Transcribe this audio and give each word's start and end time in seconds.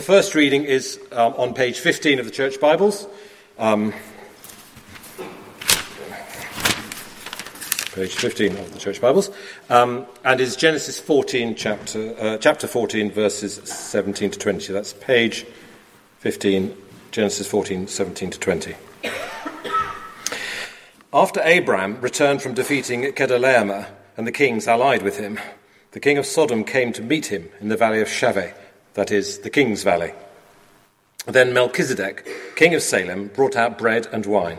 The 0.00 0.06
first 0.06 0.34
reading 0.34 0.64
is 0.64 0.98
um, 1.12 1.34
on 1.36 1.52
page 1.52 1.80
15 1.80 2.20
of 2.20 2.24
the 2.24 2.30
Church 2.30 2.58
Bibles. 2.58 3.06
Um, 3.58 3.92
page 7.92 8.14
15 8.14 8.56
of 8.56 8.72
the 8.72 8.78
Church 8.78 8.98
Bibles, 8.98 9.30
um, 9.68 10.06
and 10.24 10.40
is 10.40 10.56
Genesis 10.56 10.98
14, 10.98 11.54
chapter, 11.54 12.14
uh, 12.18 12.38
chapter 12.38 12.66
14, 12.66 13.10
verses 13.10 13.56
17 13.70 14.30
to 14.30 14.38
20. 14.38 14.72
That's 14.72 14.94
page 14.94 15.44
15, 16.20 16.74
Genesis 17.10 17.46
14, 17.46 17.86
17 17.86 18.30
to 18.30 18.40
20. 18.40 18.74
After 21.12 21.40
Abram 21.42 22.00
returned 22.00 22.40
from 22.40 22.54
defeating 22.54 23.02
Kedorlaomer 23.02 23.86
and 24.16 24.26
the 24.26 24.32
kings 24.32 24.66
allied 24.66 25.02
with 25.02 25.18
him, 25.18 25.38
the 25.90 26.00
king 26.00 26.16
of 26.16 26.24
Sodom 26.24 26.64
came 26.64 26.94
to 26.94 27.02
meet 27.02 27.26
him 27.26 27.50
in 27.60 27.68
the 27.68 27.76
valley 27.76 28.00
of 28.00 28.08
Shaveh, 28.08 28.54
that 29.00 29.10
is, 29.10 29.38
the 29.38 29.48
king's 29.48 29.82
valley. 29.82 30.12
Then 31.24 31.54
Melchizedek, 31.54 32.28
king 32.54 32.74
of 32.74 32.82
Salem, 32.82 33.28
brought 33.28 33.56
out 33.56 33.78
bread 33.78 34.06
and 34.12 34.26
wine. 34.26 34.58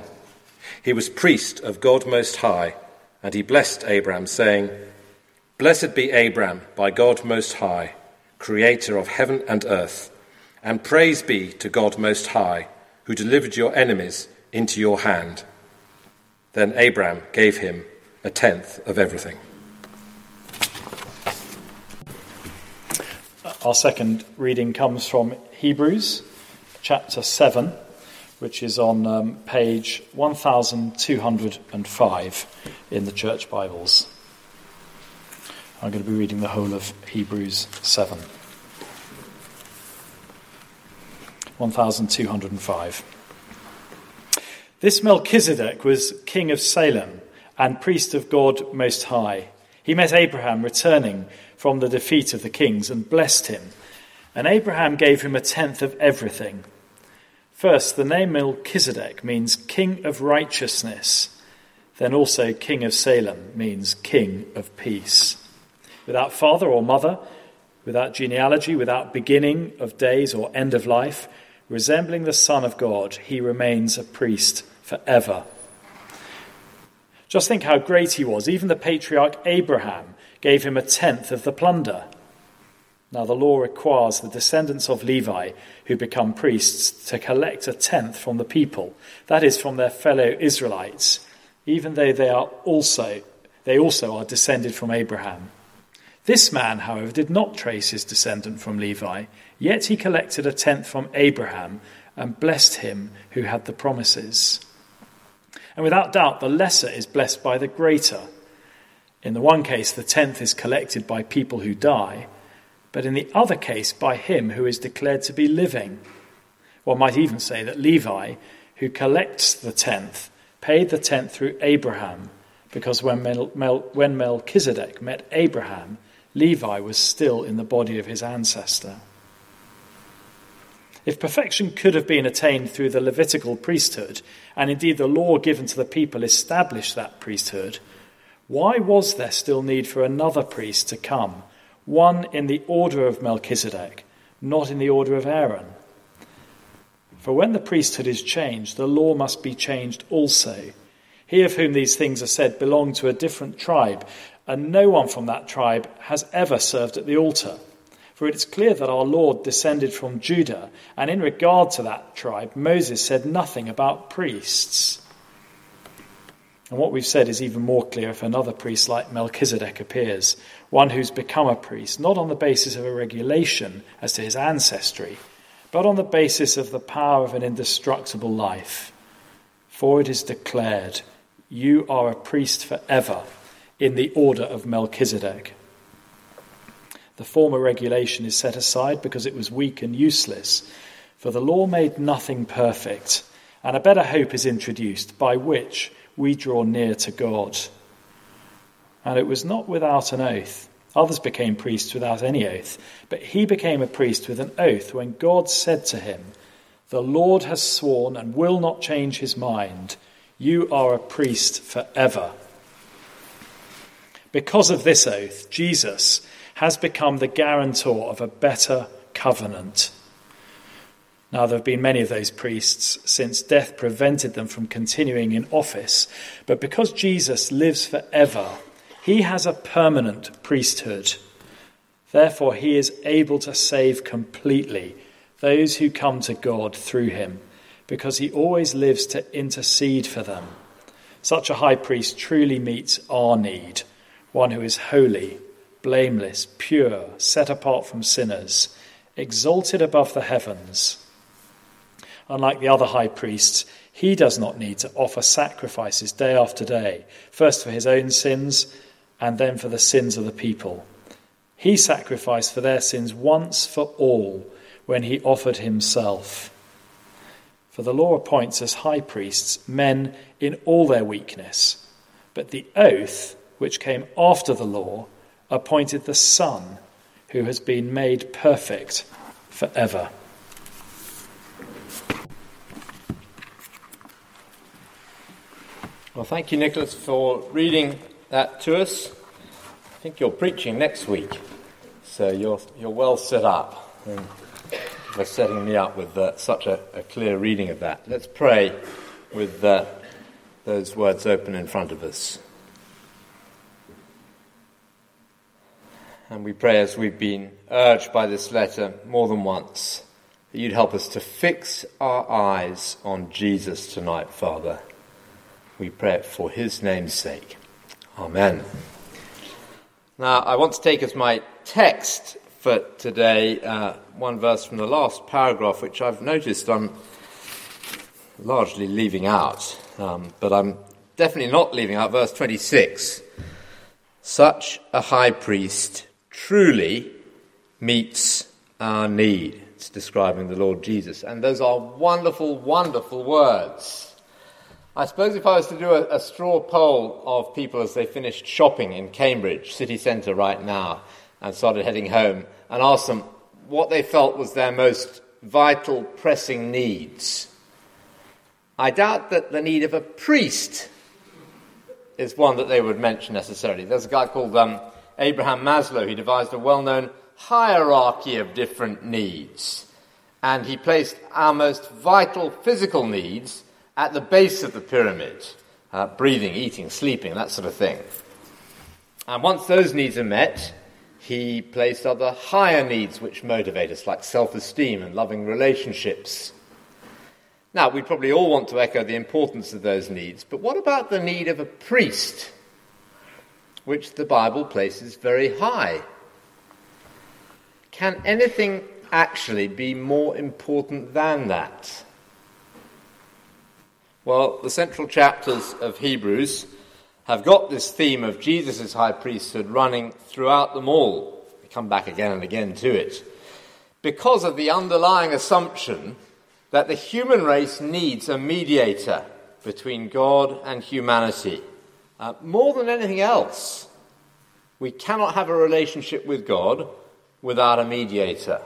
He 0.82 0.94
was 0.94 1.10
priest 1.10 1.60
of 1.60 1.80
God 1.80 2.08
Most 2.08 2.38
High, 2.38 2.74
and 3.22 3.36
he 3.36 3.44
blessed 3.44 3.84
Abram, 3.84 4.26
saying, 4.26 4.72
Blessed 5.60 5.94
be 5.94 6.10
Abram 6.10 6.62
by 6.76 6.90
God 6.90 7.24
Most 7.24 7.54
High, 7.54 7.94
creator 8.40 8.98
of 8.98 9.10
heaven 9.10 9.44
and 9.48 9.64
earth, 9.66 10.10
and 10.64 10.84
praise 10.84 11.22
be 11.22 11.52
to 11.52 11.70
God 11.70 12.00
Most 12.00 12.26
High, 12.26 12.68
who 13.04 13.14
delivered 13.14 13.56
your 13.56 13.76
enemies 13.76 14.28
into 14.52 14.80
your 14.80 15.02
hand. 15.02 15.44
Then 16.54 16.76
Abram 16.76 17.22
gave 17.32 17.58
him 17.58 17.86
a 18.24 18.32
tenth 18.32 18.80
of 18.88 18.98
everything. 18.98 19.38
Our 23.64 23.76
second 23.76 24.26
reading 24.38 24.74
comes 24.74 25.08
from 25.08 25.36
Hebrews 25.52 26.24
chapter 26.82 27.22
7, 27.22 27.72
which 28.40 28.64
is 28.64 28.80
on 28.80 29.06
um, 29.06 29.36
page 29.46 30.02
1205 30.14 32.74
in 32.90 33.06
the 33.06 33.12
Church 33.12 33.52
Bibles. 33.52 34.12
I'm 35.80 35.92
going 35.92 36.04
to 36.04 36.10
be 36.10 36.18
reading 36.18 36.40
the 36.40 36.48
whole 36.48 36.74
of 36.74 36.92
Hebrews 37.08 37.68
7. 37.84 38.18
1205. 41.60 43.04
This 44.80 45.04
Melchizedek 45.04 45.86
was 45.86 46.16
king 46.26 46.50
of 46.50 46.60
Salem 46.60 47.22
and 47.60 47.80
priest 47.80 48.16
of 48.16 48.28
God 48.28 48.74
Most 48.74 49.04
High. 49.04 49.50
He 49.84 49.96
met 49.96 50.14
Abraham 50.14 50.64
returning 50.64 51.26
from 51.58 51.80
the 51.80 51.90
defeat 51.90 52.34
of 52.34 52.44
the 52.44 52.50
kings 52.50 52.90
and 52.90 53.10
blessed 53.10 53.48
him. 53.48 53.62
And 54.34 54.48
Abraham 54.48 54.96
gave 54.96 55.22
him 55.22 55.36
a 55.36 55.42
tenth 55.42 55.82
of 55.82 55.96
everything. 55.96 56.64
First, 57.52 57.96
the 57.96 58.06
name 58.06 58.32
Melchizedek 58.32 59.24
means 59.24 59.56
king 59.56 60.06
of 60.06 60.22
righteousness. 60.22 61.42
Then 61.98 62.14
also, 62.14 62.54
king 62.54 62.84
of 62.84 62.94
Salem 62.94 63.52
means 63.56 63.94
king 63.94 64.46
of 64.56 64.76
peace. 64.78 65.38
Without 66.08 66.34
father 66.34 66.68
or 66.68 66.82
mother, 66.82 67.20
without 67.86 68.14
genealogy, 68.14 68.76
without 68.76 69.14
beginning 69.14 69.74
of 69.80 69.98
days 69.98 70.34
or 70.34 70.50
end 70.56 70.74
of 70.74 70.88
life, 70.88 71.28
resembling 71.70 72.24
the 72.24 72.34
Son 72.34 72.64
of 72.64 72.78
God, 72.78 73.16
he 73.16 73.40
remains 73.40 73.98
a 73.98 74.04
priest 74.04 74.64
forever. 74.82 75.44
Just 77.32 77.48
think 77.48 77.64
how 77.64 77.78
great 77.78 78.12
he 78.12 78.26
was. 78.26 78.50
Even 78.50 78.68
the 78.68 78.76
patriarch 78.76 79.38
Abraham 79.46 80.16
gave 80.42 80.64
him 80.64 80.76
a 80.76 80.82
tenth 80.82 81.32
of 81.32 81.44
the 81.44 81.54
plunder. 81.54 82.04
Now, 83.10 83.24
the 83.24 83.34
law 83.34 83.60
requires 83.60 84.20
the 84.20 84.28
descendants 84.28 84.90
of 84.90 85.02
Levi 85.02 85.52
who 85.86 85.96
become 85.96 86.34
priests 86.34 87.08
to 87.10 87.18
collect 87.18 87.70
a 87.70 87.74
tenth 87.74 88.18
from 88.18 88.36
the 88.36 88.44
people, 88.44 88.94
that 89.28 89.46
is, 89.46 89.58
from 89.58 89.78
their 89.78 89.90
fellow 89.90 90.36
Israelites, 90.42 91.26
even 91.66 91.94
though 91.94 92.12
they 92.12 92.28
are 92.28 92.48
also 92.66 93.22
they 93.64 93.80
also 93.80 94.18
are 94.18 94.26
descended 94.26 94.76
from 94.76 94.92
Abraham. 94.92 95.52
This 96.26 96.52
man, 96.52 96.80
however, 96.80 97.14
did 97.14 97.30
not 97.30 97.56
trace 97.56 97.92
his 97.92 98.04
descendant 98.04 98.60
from 98.60 98.78
Levi, 98.78 99.26
yet 99.58 99.86
he 99.86 99.96
collected 99.96 100.46
a 100.46 100.52
tenth 100.52 100.86
from 100.86 101.08
Abraham 101.14 101.80
and 102.18 102.38
blessed 102.42 102.76
him 102.76 103.12
who 103.32 103.44
had 103.44 103.66
the 103.66 103.74
promises. 103.74 104.60
And 105.76 105.84
without 105.84 106.12
doubt, 106.12 106.40
the 106.40 106.50
lesser 106.50 106.90
is 106.90 107.06
blessed 107.06 107.44
by 107.44 107.58
the 107.58 107.68
greater. 107.68 108.22
In 109.24 109.34
the 109.34 109.42
one 109.42 109.64
case, 109.64 109.92
the 109.92 110.04
tenth 110.04 110.42
is 110.42 110.54
collected 110.54 111.06
by 111.06 111.24
people 111.24 111.60
who 111.60 111.76
die, 111.76 112.28
but 112.92 113.06
in 113.06 113.14
the 113.14 113.30
other 113.34 113.56
case, 113.56 113.94
by 113.94 114.16
him 114.16 114.52
who 114.52 114.66
is 114.66 114.80
declared 114.80 115.22
to 115.24 115.34
be 115.34 115.48
living. 115.48 116.00
One 116.84 116.98
might 116.98 117.18
even 117.18 117.40
say 117.40 117.64
that 117.64 117.80
Levi, 117.80 118.36
who 118.78 118.90
collects 118.90 119.54
the 119.54 119.72
tenth, 119.72 120.30
paid 120.60 120.90
the 120.90 120.98
tenth 120.98 121.32
through 121.32 121.58
Abraham, 121.62 122.30
because 122.72 123.04
when, 123.04 123.22
Mel- 123.22 123.52
Mel- 123.54 123.90
when 123.94 124.18
Melchizedek 124.18 125.02
met 125.02 125.28
Abraham, 125.32 125.98
Levi 126.34 126.80
was 126.80 126.98
still 126.98 127.44
in 127.44 127.58
the 127.58 127.64
body 127.64 128.00
of 128.00 128.06
his 128.06 128.24
ancestor. 128.24 128.98
If 131.06 131.20
perfection 131.20 131.72
could 131.72 131.96
have 131.96 132.06
been 132.06 132.26
attained 132.26 132.70
through 132.70 132.92
the 132.92 133.02
Levitical 133.02 133.56
priesthood, 133.56 134.22
and 134.56 134.70
indeed 134.70 134.98
the 134.98 135.08
law 135.08 135.40
given 135.40 135.66
to 135.66 135.76
the 135.76 135.86
people 135.86 136.24
established 136.24 136.96
that 136.96 137.20
priesthood, 137.20 137.80
why 138.48 138.78
was 138.78 139.16
there 139.16 139.32
still 139.32 139.64
need 139.64 139.88
for 139.88 140.04
another 140.04 140.44
priest 140.44 140.90
to 140.90 140.98
come, 140.98 141.44
one 141.86 142.28
in 142.32 142.48
the 142.48 142.62
order 142.68 143.08
of 143.08 143.22
Melchizedek, 143.22 144.06
not 144.42 144.70
in 144.70 144.78
the 144.78 144.90
order 144.90 145.16
of 145.16 145.26
Aaron? 145.26 145.66
For 147.20 147.34
when 147.34 147.54
the 147.54 147.60
priesthood 147.60 148.08
is 148.08 148.22
changed, 148.22 148.78
the 148.78 148.88
law 148.88 149.16
must 149.16 149.42
be 149.42 149.56
changed 149.56 150.04
also. 150.10 150.72
He 151.26 151.44
of 151.44 151.56
whom 151.56 151.74
these 151.74 151.96
things 151.96 152.22
are 152.22 152.28
said 152.28 152.60
belonged 152.60 152.96
to 152.96 153.08
a 153.08 153.14
different 153.14 153.58
tribe, 153.58 154.08
and 154.46 154.72
no 154.72 154.90
one 154.90 155.08
from 155.08 155.28
that 155.28 155.48
tribe 155.48 155.90
has 156.02 156.26
ever 156.34 156.60
served 156.60 156.98
at 156.98 157.06
the 157.06 157.18
altar. 157.18 157.58
For 158.22 158.28
it's 158.28 158.46
clear 158.46 158.76
that 158.76 158.88
our 158.88 159.04
Lord 159.04 159.42
descended 159.42 159.92
from 159.92 160.20
Judah, 160.20 160.70
and 160.96 161.10
in 161.10 161.22
regard 161.24 161.72
to 161.72 161.82
that 161.82 162.16
tribe, 162.16 162.56
Moses 162.56 163.04
said 163.04 163.26
nothing 163.26 163.68
about 163.68 164.12
priests. 164.12 165.02
And 166.70 166.78
what 166.78 166.92
we've 166.92 167.04
said 167.04 167.28
is 167.28 167.42
even 167.42 167.64
more 167.64 167.84
clear 167.84 168.12
if 168.12 168.22
another 168.22 168.52
priest 168.52 168.88
like 168.88 169.12
Melchizedek 169.12 169.80
appears, 169.80 170.38
one 170.70 170.92
who's 170.92 171.10
become 171.10 171.48
a 171.48 171.56
priest, 171.56 172.00
not 172.00 172.20
on 172.20 172.28
the 172.28 172.36
basis 172.36 172.76
of 172.76 172.86
a 172.86 172.94
regulation 172.94 173.82
as 174.04 174.14
to 174.14 174.22
his 174.22 174.36
ancestry, 174.36 175.18
but 175.72 175.88
on 175.88 175.96
the 175.96 176.04
basis 176.04 176.58
of 176.58 176.70
the 176.70 176.80
power 176.80 177.24
of 177.24 177.34
an 177.34 177.42
indestructible 177.42 178.32
life. 178.32 178.94
For 179.68 180.00
it 180.00 180.08
is 180.08 180.22
declared, 180.22 181.02
You 181.50 181.88
are 181.90 182.12
a 182.12 182.16
priest 182.16 182.68
forever 182.68 183.24
in 183.80 183.96
the 183.96 184.12
order 184.14 184.44
of 184.44 184.68
Melchizedek. 184.68 185.56
The 187.22 187.26
former 187.26 187.60
regulation 187.60 188.26
is 188.26 188.36
set 188.36 188.56
aside 188.56 189.04
because 189.04 189.28
it 189.28 189.36
was 189.36 189.52
weak 189.52 189.84
and 189.84 189.96
useless, 189.96 190.68
for 191.18 191.30
the 191.30 191.40
law 191.40 191.68
made 191.68 192.00
nothing 192.00 192.46
perfect, 192.46 193.24
and 193.64 193.78
a 193.78 193.80
better 193.80 194.02
hope 194.02 194.34
is 194.34 194.48
introduced 194.48 195.20
by 195.20 195.36
which 195.36 195.92
we 196.18 196.34
draw 196.34 196.64
near 196.64 196.96
to 196.96 197.12
God. 197.12 197.60
And 199.06 199.20
it 199.20 199.28
was 199.28 199.46
not 199.46 199.70
without 199.70 200.14
an 200.14 200.22
oath. 200.22 200.68
Others 200.96 201.20
became 201.20 201.56
priests 201.56 201.94
without 201.94 202.24
any 202.24 202.48
oath, 202.48 202.80
but 203.08 203.22
he 203.22 203.46
became 203.46 203.84
a 203.84 203.88
priest 203.88 204.28
with 204.28 204.40
an 204.40 204.54
oath 204.58 204.92
when 204.96 205.16
God 205.20 205.48
said 205.48 205.86
to 205.86 206.00
him, 206.00 206.24
The 206.90 207.04
Lord 207.04 207.44
has 207.44 207.62
sworn 207.62 208.18
and 208.18 208.34
will 208.34 208.60
not 208.60 208.82
change 208.82 209.20
his 209.20 209.38
mind. 209.38 209.96
You 210.40 210.68
are 210.72 210.96
a 210.96 210.98
priest 210.98 211.62
forever. 211.62 212.32
Because 214.32 214.72
of 214.72 214.84
this 214.84 215.06
oath, 215.06 215.52
Jesus 215.52 216.26
has 216.62 216.78
become 216.78 217.18
the 217.18 217.28
guarantor 217.28 218.08
of 218.12 218.22
a 218.22 218.28
better 218.28 218.86
covenant. 219.16 219.92
Now, 221.32 221.48
there 221.48 221.58
have 221.58 221.66
been 221.66 221.82
many 221.82 222.02
of 222.02 222.10
those 222.10 222.30
priests 222.30 223.00
since 223.04 223.42
death 223.42 223.76
prevented 223.78 224.36
them 224.36 224.46
from 224.46 224.68
continuing 224.68 225.32
in 225.32 225.48
office, 225.50 226.08
but 226.46 226.62
because 226.62 226.94
Jesus 226.94 227.52
lives 227.52 227.88
forever, 227.88 228.48
he 229.02 229.24
has 229.24 229.48
a 229.48 229.54
permanent 229.54 230.44
priesthood. 230.44 231.16
Therefore, 232.12 232.54
he 232.54 232.78
is 232.78 232.94
able 233.06 233.40
to 233.40 233.56
save 233.56 234.04
completely 234.04 234.96
those 235.40 235.78
who 235.78 235.90
come 235.90 236.20
to 236.20 236.36
God 236.36 236.76
through 236.76 237.08
him, 237.08 237.40
because 237.88 238.20
he 238.20 238.30
always 238.30 238.76
lives 238.76 239.08
to 239.08 239.36
intercede 239.36 240.06
for 240.06 240.22
them. 240.22 240.46
Such 241.24 241.50
a 241.50 241.56
high 241.56 241.76
priest 241.76 242.20
truly 242.20 242.60
meets 242.60 243.00
our 243.10 243.36
need, 243.36 243.82
one 244.32 244.52
who 244.52 244.62
is 244.62 244.78
holy 244.78 245.40
blameless, 245.82 246.48
pure, 246.58 247.10
set 247.18 247.50
apart 247.50 247.86
from 247.86 248.04
sinners, 248.04 248.76
exalted 249.16 249.82
above 249.82 250.14
the 250.14 250.22
heavens. 250.22 251.06
Unlike 252.30 252.60
the 252.60 252.70
other 252.70 252.86
high 252.86 253.08
priests, 253.08 253.66
he 253.92 254.16
does 254.16 254.40
not 254.40 254.58
need 254.58 254.78
to 254.80 254.92
offer 254.96 255.22
sacrifices 255.22 256.12
day 256.12 256.34
after 256.36 256.64
day, 256.64 257.06
first 257.30 257.64
for 257.64 257.72
his 257.72 257.86
own 257.86 258.10
sins 258.10 258.74
and 259.20 259.38
then 259.38 259.58
for 259.58 259.70
the 259.70 259.80
sins 259.80 260.18
of 260.18 260.26
the 260.26 260.32
people. 260.32 260.86
He 261.58 261.78
sacrificed 261.78 262.54
for 262.54 262.62
their 262.62 262.82
sins 262.82 263.14
once 263.14 263.66
for 263.66 263.94
all 263.98 264.46
when 264.86 265.04
he 265.04 265.22
offered 265.22 265.58
himself. 265.58 266.52
For 267.70 267.84
the 267.84 267.94
law 267.94 268.16
appoints 268.16 268.62
as 268.62 268.74
high 268.74 269.02
priests 269.02 269.68
men 269.68 270.16
in 270.40 270.60
all 270.66 270.88
their 270.88 271.06
weakness, 271.06 271.86
but 272.34 272.50
the 272.50 272.66
oath, 272.76 273.36
which 273.60 273.80
came 273.80 274.06
after 274.18 274.54
the 274.54 274.66
law, 274.66 275.06
appointed 275.52 276.06
the 276.06 276.16
Son, 276.16 276.80
who 277.30 277.44
has 277.44 277.60
been 277.60 277.94
made 277.94 278.34
perfect 278.34 279.06
forever. 279.50 280.10
Well, 286.16 286.26
thank 286.26 286.52
you, 286.52 286.58
Nicholas, 286.58 286.94
for 286.94 287.40
reading 287.52 288.00
that 288.30 288.62
to 288.62 288.78
us. 288.78 289.12
I 289.12 289.98
think 290.02 290.20
you're 290.20 290.32
preaching 290.32 290.80
next 290.80 291.08
week, 291.08 291.40
so 292.04 292.30
you're, 292.30 292.60
you're 292.80 292.90
well 292.90 293.18
set 293.18 293.46
up 293.46 293.92
for 295.12 295.26
setting 295.26 295.66
me 295.66 295.76
up 295.76 295.98
with 295.98 296.18
uh, 296.18 296.36
such 296.38 296.68
a, 296.68 296.80
a, 296.94 297.04
clear 297.04 297.38
reading 297.38 297.70
of 297.70 297.82
that. 297.82 298.02
Let's 298.08 298.28
pray 298.28 298.74
with 299.34 299.64
uh, 299.64 299.86
those 300.66 300.96
words 300.96 301.26
open 301.26 301.54
in 301.54 301.68
front 301.68 301.92
of 301.92 302.02
us. 302.04 302.40
And 306.32 306.44
we 306.44 306.54
pray 306.54 306.80
as 306.80 306.98
we've 306.98 307.20
been 307.20 307.52
urged 307.70 308.12
by 308.12 308.26
this 308.26 308.52
letter 308.52 308.94
more 309.06 309.28
than 309.28 309.44
once 309.44 310.04
that 310.52 310.60
you'd 310.60 310.74
help 310.74 310.96
us 310.96 311.10
to 311.10 311.20
fix 311.20 311.86
our 312.00 312.28
eyes 312.32 312.98
on 313.04 313.30
Jesus 313.30 313.94
tonight, 313.94 314.32
Father 314.32 314.80
we 315.82 315.90
pray 315.90 316.14
it 316.14 316.26
for 316.26 316.48
his 316.48 316.84
name's 316.84 317.16
sake. 317.16 317.58
Amen. 318.20 318.64
Now, 320.20 320.42
I 320.42 320.56
want 320.56 320.74
to 320.74 320.82
take 320.82 321.02
as 321.02 321.16
my 321.16 321.42
text 321.66 322.38
for 322.60 322.86
today 323.00 323.60
uh, 323.62 323.94
one 324.16 324.40
verse 324.40 324.64
from 324.64 324.78
the 324.78 324.86
last 324.86 325.26
paragraph, 325.26 325.82
which 325.82 326.00
I've 326.00 326.22
noticed 326.22 326.70
I'm 326.70 326.94
largely 328.38 328.88
leaving 328.88 329.26
out, 329.26 329.76
um, 329.98 330.32
but 330.40 330.54
I'm 330.54 330.78
definitely 331.18 331.52
not 331.52 331.74
leaving 331.74 331.96
out 331.96 332.12
verse 332.12 332.32
26. 332.32 333.24
Such 334.22 334.80
a 334.94 335.02
high 335.02 335.32
priest 335.32 336.06
truly 336.32 337.12
meets 337.80 338.48
our 338.80 339.08
need. 339.08 339.62
It's 339.76 339.90
describing 339.90 340.48
the 340.48 340.56
Lord 340.56 340.82
Jesus. 340.82 341.24
And 341.24 341.44
those 341.44 341.62
are 341.62 341.80
wonderful, 341.80 342.58
wonderful 342.58 343.24
words. 343.24 344.16
I 344.96 345.06
suppose 345.06 345.36
if 345.36 345.46
I 345.46 345.58
was 345.58 345.68
to 345.68 345.78
do 345.78 345.92
a, 345.92 346.16
a, 346.16 346.20
straw 346.20 346.60
poll 346.60 347.24
of 347.26 347.56
people 347.56 347.82
as 347.82 347.94
they 347.94 348.06
finished 348.06 348.46
shopping 348.46 348.92
in 348.92 349.10
Cambridge 349.10 349.74
city 349.74 349.98
centre 349.98 350.36
right 350.36 350.62
now 350.62 351.02
and 351.40 351.56
started 351.56 351.86
heading 351.86 352.08
home 352.08 352.46
and 352.70 352.82
ask 352.82 353.08
them 353.08 353.24
what 353.70 353.90
they 353.90 354.04
felt 354.04 354.38
was 354.38 354.54
their 354.54 354.72
most 354.72 355.22
vital, 355.44 356.04
pressing 356.04 356.72
needs, 356.72 357.48
I 358.78 358.92
doubt 358.92 359.30
that 359.30 359.52
the 359.52 359.62
need 359.62 359.84
of 359.84 359.94
a 359.94 360.02
priest 360.02 360.90
is 362.18 362.38
one 362.38 362.58
that 362.58 362.68
they 362.68 362.82
would 362.82 363.00
mention 363.00 363.34
necessarily. 363.34 363.86
There's 363.86 364.06
a 364.06 364.10
guy 364.10 364.28
called 364.28 364.56
um, 364.56 364.80
Abraham 365.22 365.62
Maslow. 365.62 366.08
He 366.08 366.16
devised 366.16 366.52
a 366.52 366.60
well 366.60 366.82
known 366.82 367.10
hierarchy 367.36 368.36
of 368.36 368.54
different 368.54 369.06
needs. 369.06 369.88
And 370.44 370.66
he 370.66 370.76
placed 370.76 371.16
our 371.32 371.54
most 371.54 371.90
vital 371.92 372.50
physical 372.50 373.06
needs 373.06 373.64
at 373.96 374.14
the 374.14 374.22
base 374.22 374.64
of 374.64 374.74
the 374.74 374.82
pyramid 374.82 375.46
uh, 375.94 376.08
breathing, 376.08 376.56
eating, 376.56 376.90
sleeping, 376.90 377.34
that 377.36 377.52
sort 377.52 377.68
of 377.68 377.74
thing. 377.74 378.00
And 379.28 379.44
once 379.44 379.66
those 379.68 379.94
needs 379.94 380.18
are 380.18 380.24
met, 380.24 380.74
he 381.20 381.62
placed 381.62 382.06
other 382.06 382.32
higher 382.32 382.88
needs 382.88 383.22
which 383.22 383.44
motivate 383.44 383.92
us, 383.92 384.08
like 384.08 384.24
self 384.24 384.56
esteem 384.56 385.04
and 385.04 385.14
loving 385.14 385.46
relationships. 385.46 386.54
Now, 387.74 387.90
we 387.90 388.02
probably 388.02 388.32
all 388.32 388.50
want 388.50 388.68
to 388.70 388.82
echo 388.82 389.04
the 389.04 389.16
importance 389.16 389.74
of 389.74 389.82
those 389.82 390.10
needs, 390.10 390.44
but 390.44 390.60
what 390.60 390.78
about 390.78 391.10
the 391.10 391.24
need 391.24 391.48
of 391.48 391.60
a 391.60 391.66
priest, 391.66 392.52
which 393.86 394.16
the 394.16 394.26
Bible 394.26 394.66
places 394.66 395.16
very 395.16 395.58
high? 395.58 396.02
Can 397.92 398.22
anything 398.26 398.84
actually 399.12 399.68
be 399.68 399.94
more 399.94 400.38
important 400.38 401.14
than 401.14 401.48
that? 401.50 402.04
Well, 404.24 404.60
the 404.62 404.70
central 404.70 405.08
chapters 405.08 405.74
of 405.82 405.98
Hebrews 405.98 406.68
have 407.24 407.44
got 407.44 407.70
this 407.70 407.92
theme 407.92 408.24
of 408.24 408.40
Jesus' 408.40 408.94
high 408.94 409.12
priesthood 409.12 409.68
running 409.70 410.12
throughout 410.12 410.74
them 410.74 410.88
all. 410.88 411.46
We 411.62 411.70
come 411.70 411.90
back 411.90 412.08
again 412.08 412.32
and 412.32 412.44
again 412.44 412.76
to 412.76 412.90
it. 412.90 413.24
Because 414.02 414.44
of 414.44 414.58
the 414.58 414.72
underlying 414.72 415.34
assumption 415.34 416.16
that 416.72 416.88
the 416.88 416.96
human 416.96 417.44
race 417.44 417.82
needs 417.82 418.30
a 418.30 418.38
mediator 418.38 419.24
between 419.64 420.10
God 420.10 420.60
and 420.64 420.84
humanity. 420.84 421.62
Uh, 422.22 422.36
more 422.44 422.76
than 422.76 422.88
anything 422.88 423.20
else, 423.20 423.88
we 424.80 424.92
cannot 424.92 425.34
have 425.34 425.50
a 425.50 425.56
relationship 425.56 426.24
with 426.28 426.46
God 426.46 426.88
without 427.42 427.80
a 427.80 427.84
mediator. 427.84 428.62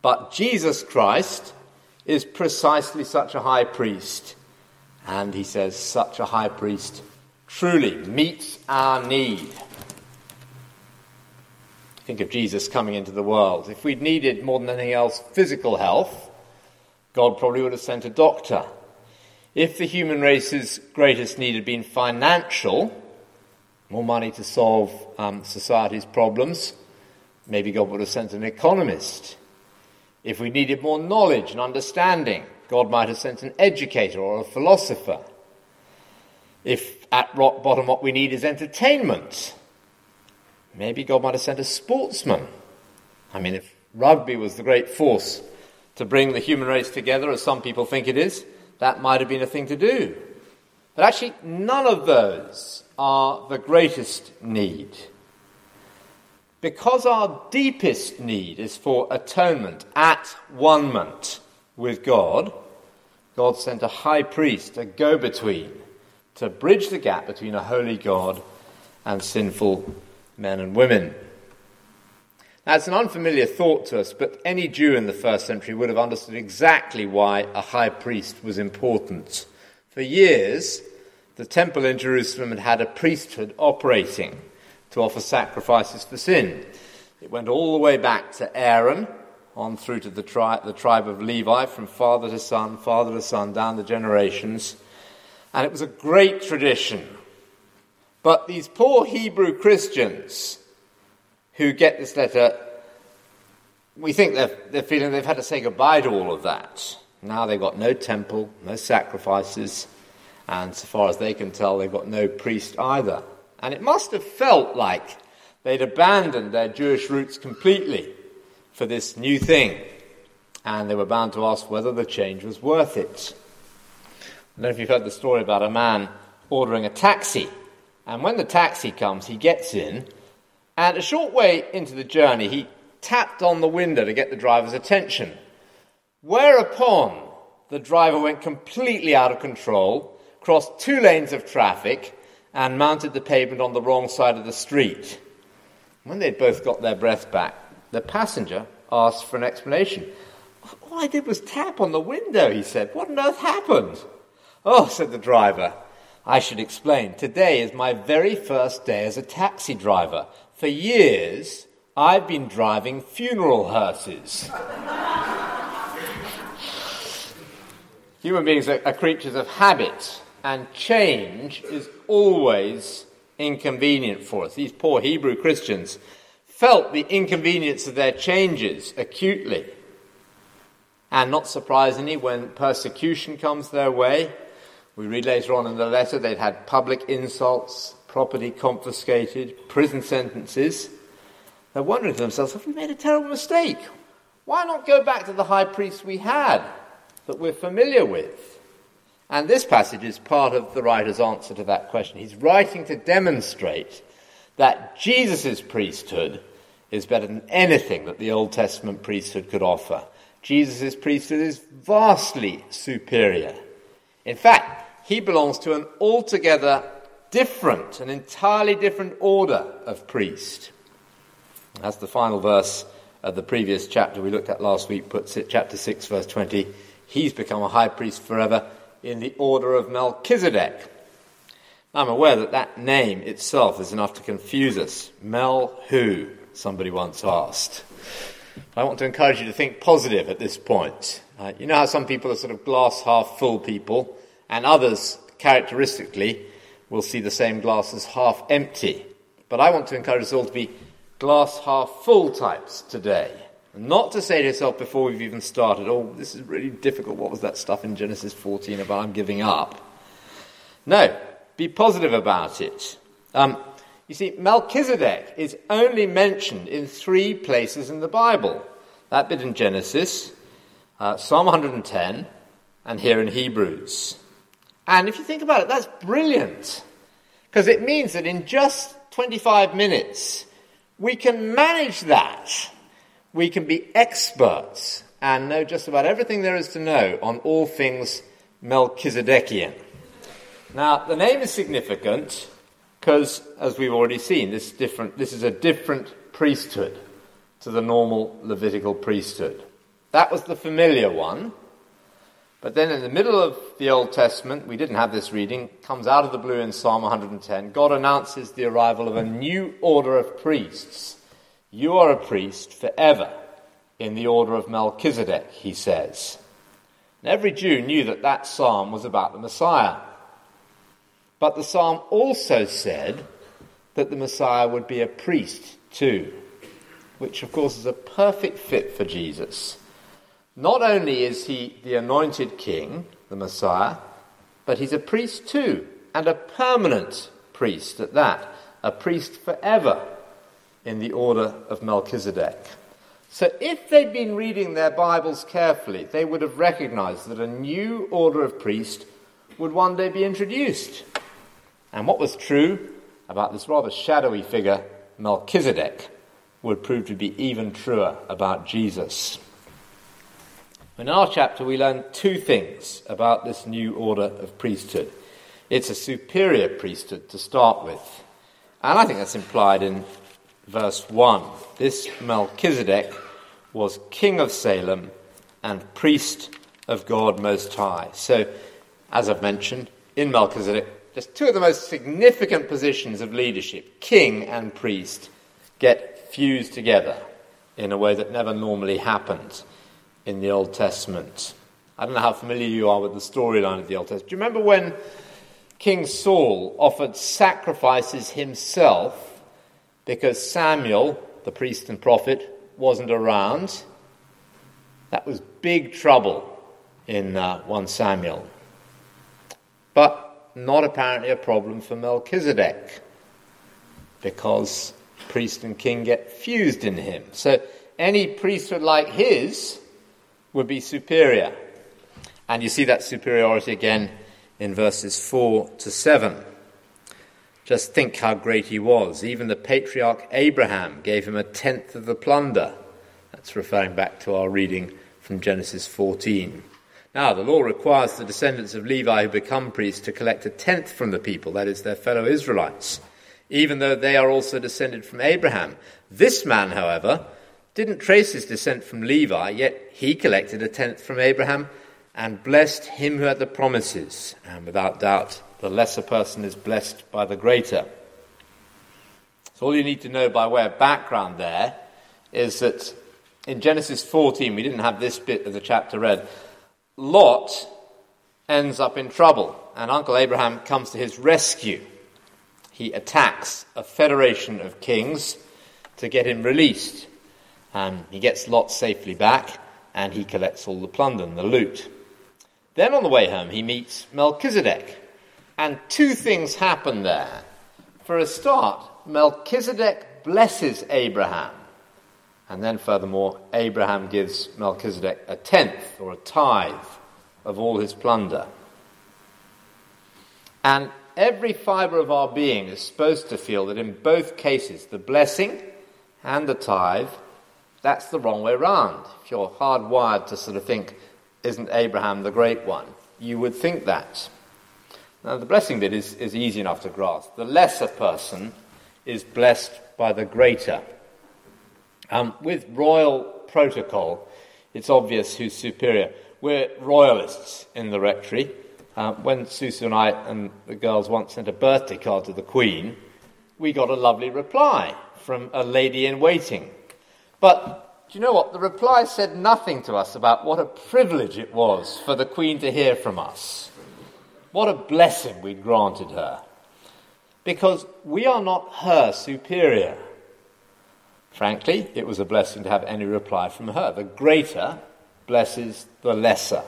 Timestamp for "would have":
17.60-17.82, 27.88-28.08, 75.72-75.98, 346.24-346.58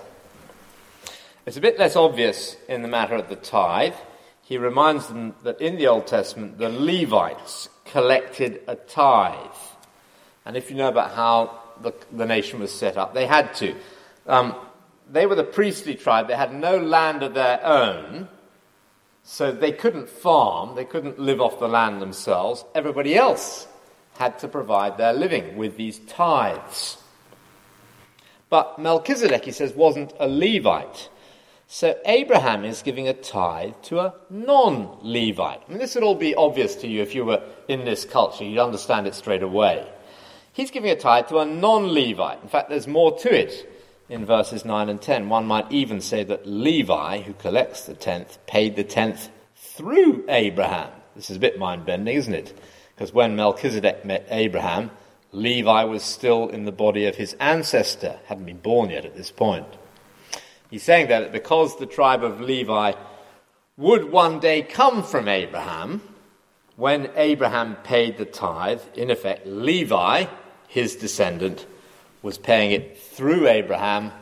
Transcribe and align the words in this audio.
It's 1.47 1.57
a 1.57 1.63
bit 1.63 1.79
less 1.79 1.97
obvious 1.97 2.57
in 2.69 2.83
the 2.83 2.89
matter 2.89 3.15
of 3.15 3.31
the 3.31 3.37
tithe. 3.37 3.95
He 4.43 4.59
reminds 4.59 5.07
them 5.07 5.35
that 5.45 5.61
in 5.61 5.77
the 5.77 5.87
Old 5.87 6.07
Testament, 6.07 6.59
the 6.59 6.69
Levites 6.69 7.71
collected 7.87 8.61
a 8.69 8.77
tithe. 8.77 9.39
And 10.49 10.57
if 10.57 10.71
you 10.71 10.77
know 10.77 10.89
about 10.89 11.13
how 11.13 11.61
the, 11.83 11.93
the 12.11 12.25
nation 12.25 12.59
was 12.59 12.73
set 12.73 12.97
up, 12.97 13.13
they 13.13 13.27
had 13.27 13.53
to. 13.57 13.75
Um, 14.27 14.57
they 15.11 15.27
were 15.27 15.35
the 15.35 15.45
priestly 15.45 15.95
tribe, 15.95 16.27
they 16.27 16.37
had 16.37 16.55
no 16.55 16.79
land 16.79 17.23
of 17.23 17.35
their 17.35 17.65
own, 17.65 18.29
so 19.23 19.53
they 19.53 19.73
couldn't 19.73 20.09
farm, 20.09 20.75
they 20.75 20.87
couldn't 20.87 21.19
live 21.19 21.43
off 21.43 21.61
the 21.61 21.69
land 21.69 22.01
themselves. 22.01 22.65
Everybody 22.75 23.15
else 23.15 23.69
had 24.19 24.39
to 24.39 24.49
provide 24.49 24.97
their 24.97 25.13
living 25.13 25.59
with 25.59 25.77
these 25.77 25.99
tithes. 25.99 26.97
But 28.49 28.79
Melchizedek, 28.79 29.45
he 29.45 29.53
says, 29.53 29.75
wasn't 29.75 30.15
a 30.19 30.27
Levite. 30.27 31.11
So 31.67 31.95
Abraham 32.07 32.65
is 32.65 32.81
giving 32.81 33.07
a 33.07 33.13
tithe 33.13 33.75
to 33.83 34.01
a 34.01 34.15
non 34.31 34.97
Levite. 35.03 35.61
I 35.67 35.71
mean, 35.71 35.79
this 35.79 35.95
would 35.95 36.05
all 36.05 36.15
be 36.15 36.35
obvious 36.35 36.75
to 36.77 36.89
you 36.89 37.03
if 37.03 37.15
you 37.15 37.27
were 37.27 37.43
in 37.69 37.85
this 37.85 38.07
culture. 38.07 38.45
You'd 38.45 38.59
understand 38.59 39.07
it 39.07 39.15
straight 39.15 39.43
away. 39.43 39.87
He's 40.59 40.73
giving 40.73 40.91
a 40.91 40.97
tithe 40.97 41.29
to 41.29 41.39
a 41.39 41.45
non 41.45 41.95
Levite. 41.95 42.43
In 42.43 42.49
fact, 42.49 42.69
there's 42.69 42.89
more 42.89 43.17
to 43.19 43.33
it 43.33 43.73
in 44.09 44.27
verses 44.27 44.65
9 44.65 44.89
and 44.89 45.01
10. 45.01 45.29
One 45.29 45.47
might 45.47 45.71
even 45.71 46.01
say 46.01 46.25
that 46.25 46.49
Levi, 46.49 47.21
who 47.21 47.33
collects 47.35 47.83
the 47.83 47.95
tenth, 47.95 48.45
paid 48.49 48.75
the 48.75 48.83
tenth 48.83 49.31
through 49.55 50.25
Abraham. 50.29 50.91
This 51.15 51.31
is 51.31 51.37
a 51.37 51.39
bit 51.39 51.61
mind 51.61 51.87
bending, 51.87 52.17
isn't 52.17 52.35
it? 52.35 52.61
Because 52.93 53.15
when 53.15 53.37
Melchizedek 53.37 54.05
met 54.05 54.27
Abraham, 54.31 54.91
Levi 55.31 55.85
was 55.85 56.03
still 56.03 56.49
in 56.49 56.65
the 56.65 56.73
body 56.73 57.07
of 57.07 57.15
his 57.15 57.35
ancestor, 57.35 58.19
hadn't 58.27 58.47
been 58.47 58.59
born 58.59 58.91
yet 58.91 59.05
at 59.05 59.15
this 59.15 59.31
point. 59.31 59.69
He's 60.73 60.83
saying 60.83 61.07
that 61.07 61.31
because 61.31 61.79
the 61.79 61.87
tribe 61.87 62.25
of 62.25 62.41
Levi 62.41 62.95
would 63.77 64.11
one 64.11 64.41
day 64.41 64.63
come 64.63 65.05
from 65.05 65.29
Abraham, 65.29 66.03
when 66.75 67.11
Abraham 67.17 67.77
paid 67.85 68.19
the 68.19 68.25
tithe, 68.25 68.81
in 68.95 69.11
effect, 69.11 69.47
Levi, 69.47 70.27
his 70.69 70.97
descendant, 70.97 71.67
was 72.23 72.39
paying 72.39 72.71
it 72.71 72.99
through 72.99 73.49
Abraham 73.49 74.13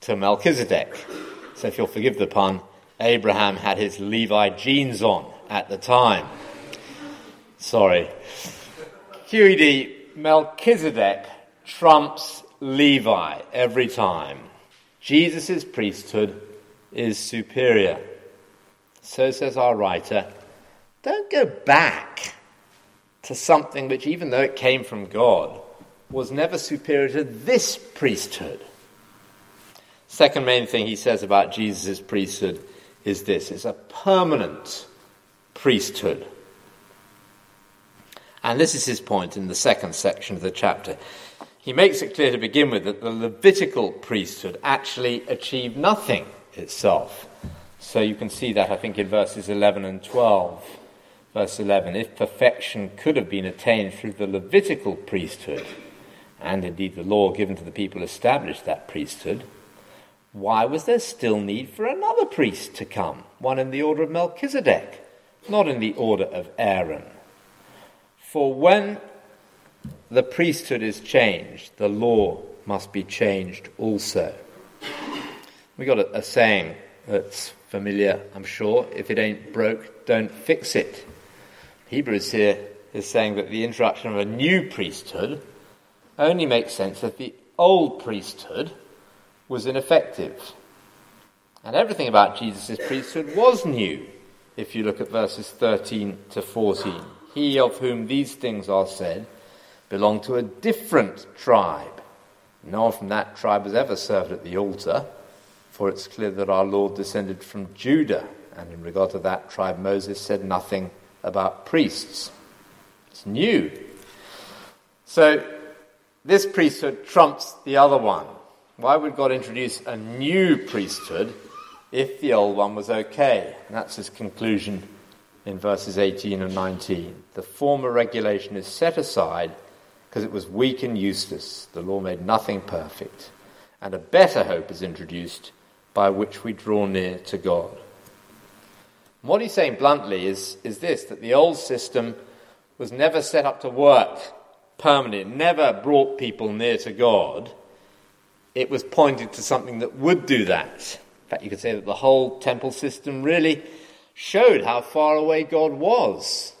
to 0.00 0.16
Melchizedek. 0.16 0.94
So, 1.54 1.68
if 1.68 1.76
you'll 1.76 1.86
forgive 1.86 2.18
the 2.18 2.26
pun, 2.26 2.60
Abraham 3.00 3.56
had 3.56 3.76
his 3.76 4.00
Levi 4.00 4.50
jeans 4.50 5.02
on 5.02 5.30
at 5.48 5.68
the 5.68 5.76
time. 5.76 6.26
Sorry. 7.58 8.08
QED, 9.28 10.16
Melchizedek 10.16 11.26
trumps 11.64 12.42
Levi 12.60 13.40
every 13.52 13.88
time. 13.88 14.38
Jesus' 15.00 15.64
priesthood 15.64 16.40
is 16.92 17.18
superior. 17.18 17.98
So 19.02 19.30
says 19.30 19.56
our 19.56 19.74
writer. 19.74 20.30
Don't 21.02 21.30
go 21.30 21.46
back 21.46 22.34
to 23.22 23.34
something 23.34 23.88
which, 23.88 24.06
even 24.06 24.30
though 24.30 24.42
it 24.42 24.56
came 24.56 24.84
from 24.84 25.06
God, 25.06 25.60
was 26.10 26.30
never 26.30 26.58
superior 26.58 27.08
to 27.08 27.24
this 27.24 27.78
priesthood. 27.94 28.60
Second 30.08 30.44
main 30.44 30.66
thing 30.66 30.86
he 30.86 30.96
says 30.96 31.22
about 31.22 31.52
Jesus' 31.52 32.00
priesthood 32.00 32.60
is 33.04 33.22
this 33.24 33.50
it's 33.50 33.64
a 33.64 33.72
permanent 33.72 34.86
priesthood. 35.54 36.26
And 38.42 38.58
this 38.58 38.74
is 38.74 38.86
his 38.86 39.00
point 39.00 39.36
in 39.36 39.48
the 39.48 39.54
second 39.54 39.94
section 39.94 40.34
of 40.34 40.42
the 40.42 40.50
chapter. 40.50 40.96
He 41.58 41.74
makes 41.74 42.00
it 42.00 42.14
clear 42.14 42.32
to 42.32 42.38
begin 42.38 42.70
with 42.70 42.84
that 42.84 43.02
the 43.02 43.10
Levitical 43.10 43.92
priesthood 43.92 44.58
actually 44.62 45.22
achieved 45.28 45.76
nothing 45.76 46.26
itself. 46.54 47.28
So 47.78 48.00
you 48.00 48.14
can 48.14 48.30
see 48.30 48.54
that, 48.54 48.70
I 48.70 48.76
think, 48.76 48.98
in 48.98 49.08
verses 49.08 49.50
11 49.50 49.84
and 49.84 50.02
12. 50.02 50.64
Verse 51.34 51.60
11 51.60 51.96
If 51.96 52.16
perfection 52.16 52.90
could 52.96 53.16
have 53.16 53.28
been 53.28 53.44
attained 53.44 53.94
through 53.94 54.12
the 54.12 54.26
Levitical 54.26 54.96
priesthood, 54.96 55.66
and 56.40 56.64
indeed 56.64 56.94
the 56.94 57.02
law 57.02 57.32
given 57.32 57.56
to 57.56 57.64
the 57.64 57.70
people 57.70 58.02
established 58.02 58.64
that 58.64 58.88
priesthood, 58.88 59.44
why 60.32 60.64
was 60.64 60.84
there 60.84 61.00
still 61.00 61.40
need 61.40 61.70
for 61.70 61.86
another 61.86 62.24
priest 62.24 62.74
to 62.76 62.84
come, 62.84 63.24
one 63.38 63.58
in 63.58 63.70
the 63.70 63.82
order 63.82 64.02
of 64.02 64.10
Melchizedek, 64.10 65.04
not 65.48 65.66
in 65.66 65.80
the 65.80 65.94
order 65.94 66.24
of 66.24 66.48
Aaron? 66.58 67.04
For 68.18 68.54
when 68.54 68.98
the 70.10 70.22
priesthood 70.22 70.82
is 70.82 71.00
changed, 71.00 71.72
the 71.78 71.88
law 71.88 72.42
must 72.64 72.92
be 72.92 73.02
changed 73.02 73.68
also. 73.78 74.34
We 75.76 75.84
got 75.84 75.98
a, 75.98 76.18
a 76.18 76.22
saying 76.22 76.76
that's 77.08 77.48
familiar, 77.68 78.20
I'm 78.34 78.44
sure. 78.44 78.86
If 78.94 79.10
it 79.10 79.18
ain't 79.18 79.52
broke, 79.52 80.06
don't 80.06 80.30
fix 80.30 80.76
it. 80.76 81.04
Hebrews 81.88 82.30
here 82.30 82.68
is 82.92 83.08
saying 83.08 83.36
that 83.36 83.50
the 83.50 83.64
introduction 83.64 84.12
of 84.12 84.18
a 84.18 84.24
new 84.24 84.68
priesthood 84.68 85.42
only 86.20 86.46
makes 86.46 86.72
sense 86.72 87.02
if 87.02 87.16
the 87.16 87.34
old 87.58 88.04
priesthood 88.04 88.70
was 89.48 89.66
ineffective. 89.66 90.52
And 91.64 91.74
everything 91.74 92.08
about 92.08 92.38
Jesus' 92.38 92.78
priesthood 92.86 93.34
was 93.34 93.66
new, 93.66 94.06
if 94.56 94.74
you 94.74 94.84
look 94.84 95.00
at 95.00 95.08
verses 95.08 95.50
13 95.50 96.16
to 96.30 96.42
14. 96.42 97.02
He 97.34 97.58
of 97.58 97.78
whom 97.78 98.06
these 98.06 98.34
things 98.34 98.68
are 98.68 98.86
said 98.86 99.26
belonged 99.88 100.22
to 100.24 100.36
a 100.36 100.42
different 100.42 101.26
tribe. 101.36 102.02
No 102.62 102.84
one 102.84 102.92
from 102.92 103.08
that 103.08 103.36
tribe 103.36 103.64
has 103.64 103.74
ever 103.74 103.96
served 103.96 104.32
at 104.32 104.44
the 104.44 104.56
altar, 104.56 105.06
for 105.70 105.88
it's 105.88 106.06
clear 106.06 106.30
that 106.30 106.50
our 106.50 106.64
Lord 106.64 106.94
descended 106.94 107.42
from 107.42 107.74
Judah, 107.74 108.26
and 108.56 108.72
in 108.72 108.82
regard 108.82 109.10
to 109.10 109.18
that 109.20 109.50
tribe, 109.50 109.78
Moses 109.78 110.20
said 110.20 110.44
nothing 110.44 110.90
about 111.22 111.66
priests. 111.66 112.30
It's 113.10 113.26
new. 113.26 113.70
So, 115.06 115.42
this 116.24 116.46
priesthood 116.46 117.06
trumps 117.06 117.54
the 117.64 117.78
other 117.78 117.96
one. 117.96 118.26
Why 118.76 118.96
would 118.96 119.16
God 119.16 119.32
introduce 119.32 119.80
a 119.82 119.96
new 119.96 120.56
priesthood 120.56 121.34
if 121.92 122.20
the 122.20 122.34
old 122.34 122.56
one 122.56 122.74
was 122.74 122.90
okay? 122.90 123.56
And 123.68 123.76
that's 123.76 123.96
his 123.96 124.10
conclusion 124.10 124.82
in 125.46 125.58
verses 125.58 125.98
18 125.98 126.42
and 126.42 126.54
19. 126.54 127.14
The 127.34 127.42
former 127.42 127.90
regulation 127.90 128.56
is 128.56 128.66
set 128.66 128.98
aside 128.98 129.52
because 130.08 130.24
it 130.24 130.32
was 130.32 130.48
weak 130.48 130.82
and 130.82 130.98
useless. 130.98 131.68
The 131.72 131.82
law 131.82 132.00
made 132.00 132.24
nothing 132.24 132.60
perfect. 132.60 133.30
And 133.80 133.94
a 133.94 133.98
better 133.98 134.44
hope 134.44 134.70
is 134.70 134.82
introduced 134.82 135.52
by 135.94 136.10
which 136.10 136.44
we 136.44 136.52
draw 136.52 136.86
near 136.86 137.18
to 137.18 137.38
God. 137.38 137.70
And 139.22 139.28
what 139.28 139.40
he's 139.40 139.52
saying 139.52 139.76
bluntly 139.76 140.26
is, 140.26 140.58
is 140.64 140.78
this 140.78 141.04
that 141.04 141.20
the 141.20 141.34
old 141.34 141.56
system 141.56 142.14
was 142.76 142.92
never 142.92 143.22
set 143.22 143.46
up 143.46 143.60
to 143.62 143.68
work 143.68 144.18
permanently, 144.80 145.20
it 145.20 145.36
never 145.36 145.72
brought 145.72 146.18
people 146.18 146.52
near 146.52 146.76
to 146.78 146.92
God. 146.92 147.52
It 148.54 148.70
was 148.70 148.82
pointed 148.82 149.32
to 149.34 149.42
something 149.42 149.78
that 149.78 149.96
would 149.96 150.26
do 150.26 150.44
that. 150.46 150.98
In 151.24 151.28
fact, 151.28 151.44
you 151.44 151.50
could 151.50 151.60
say 151.60 151.72
that 151.72 151.84
the 151.84 151.94
whole 151.94 152.40
temple 152.40 152.72
system 152.72 153.22
really 153.22 153.62
showed 154.14 154.64
how 154.64 154.80
far 154.80 155.14
away 155.14 155.44
God 155.44 155.72
was. 155.72 156.54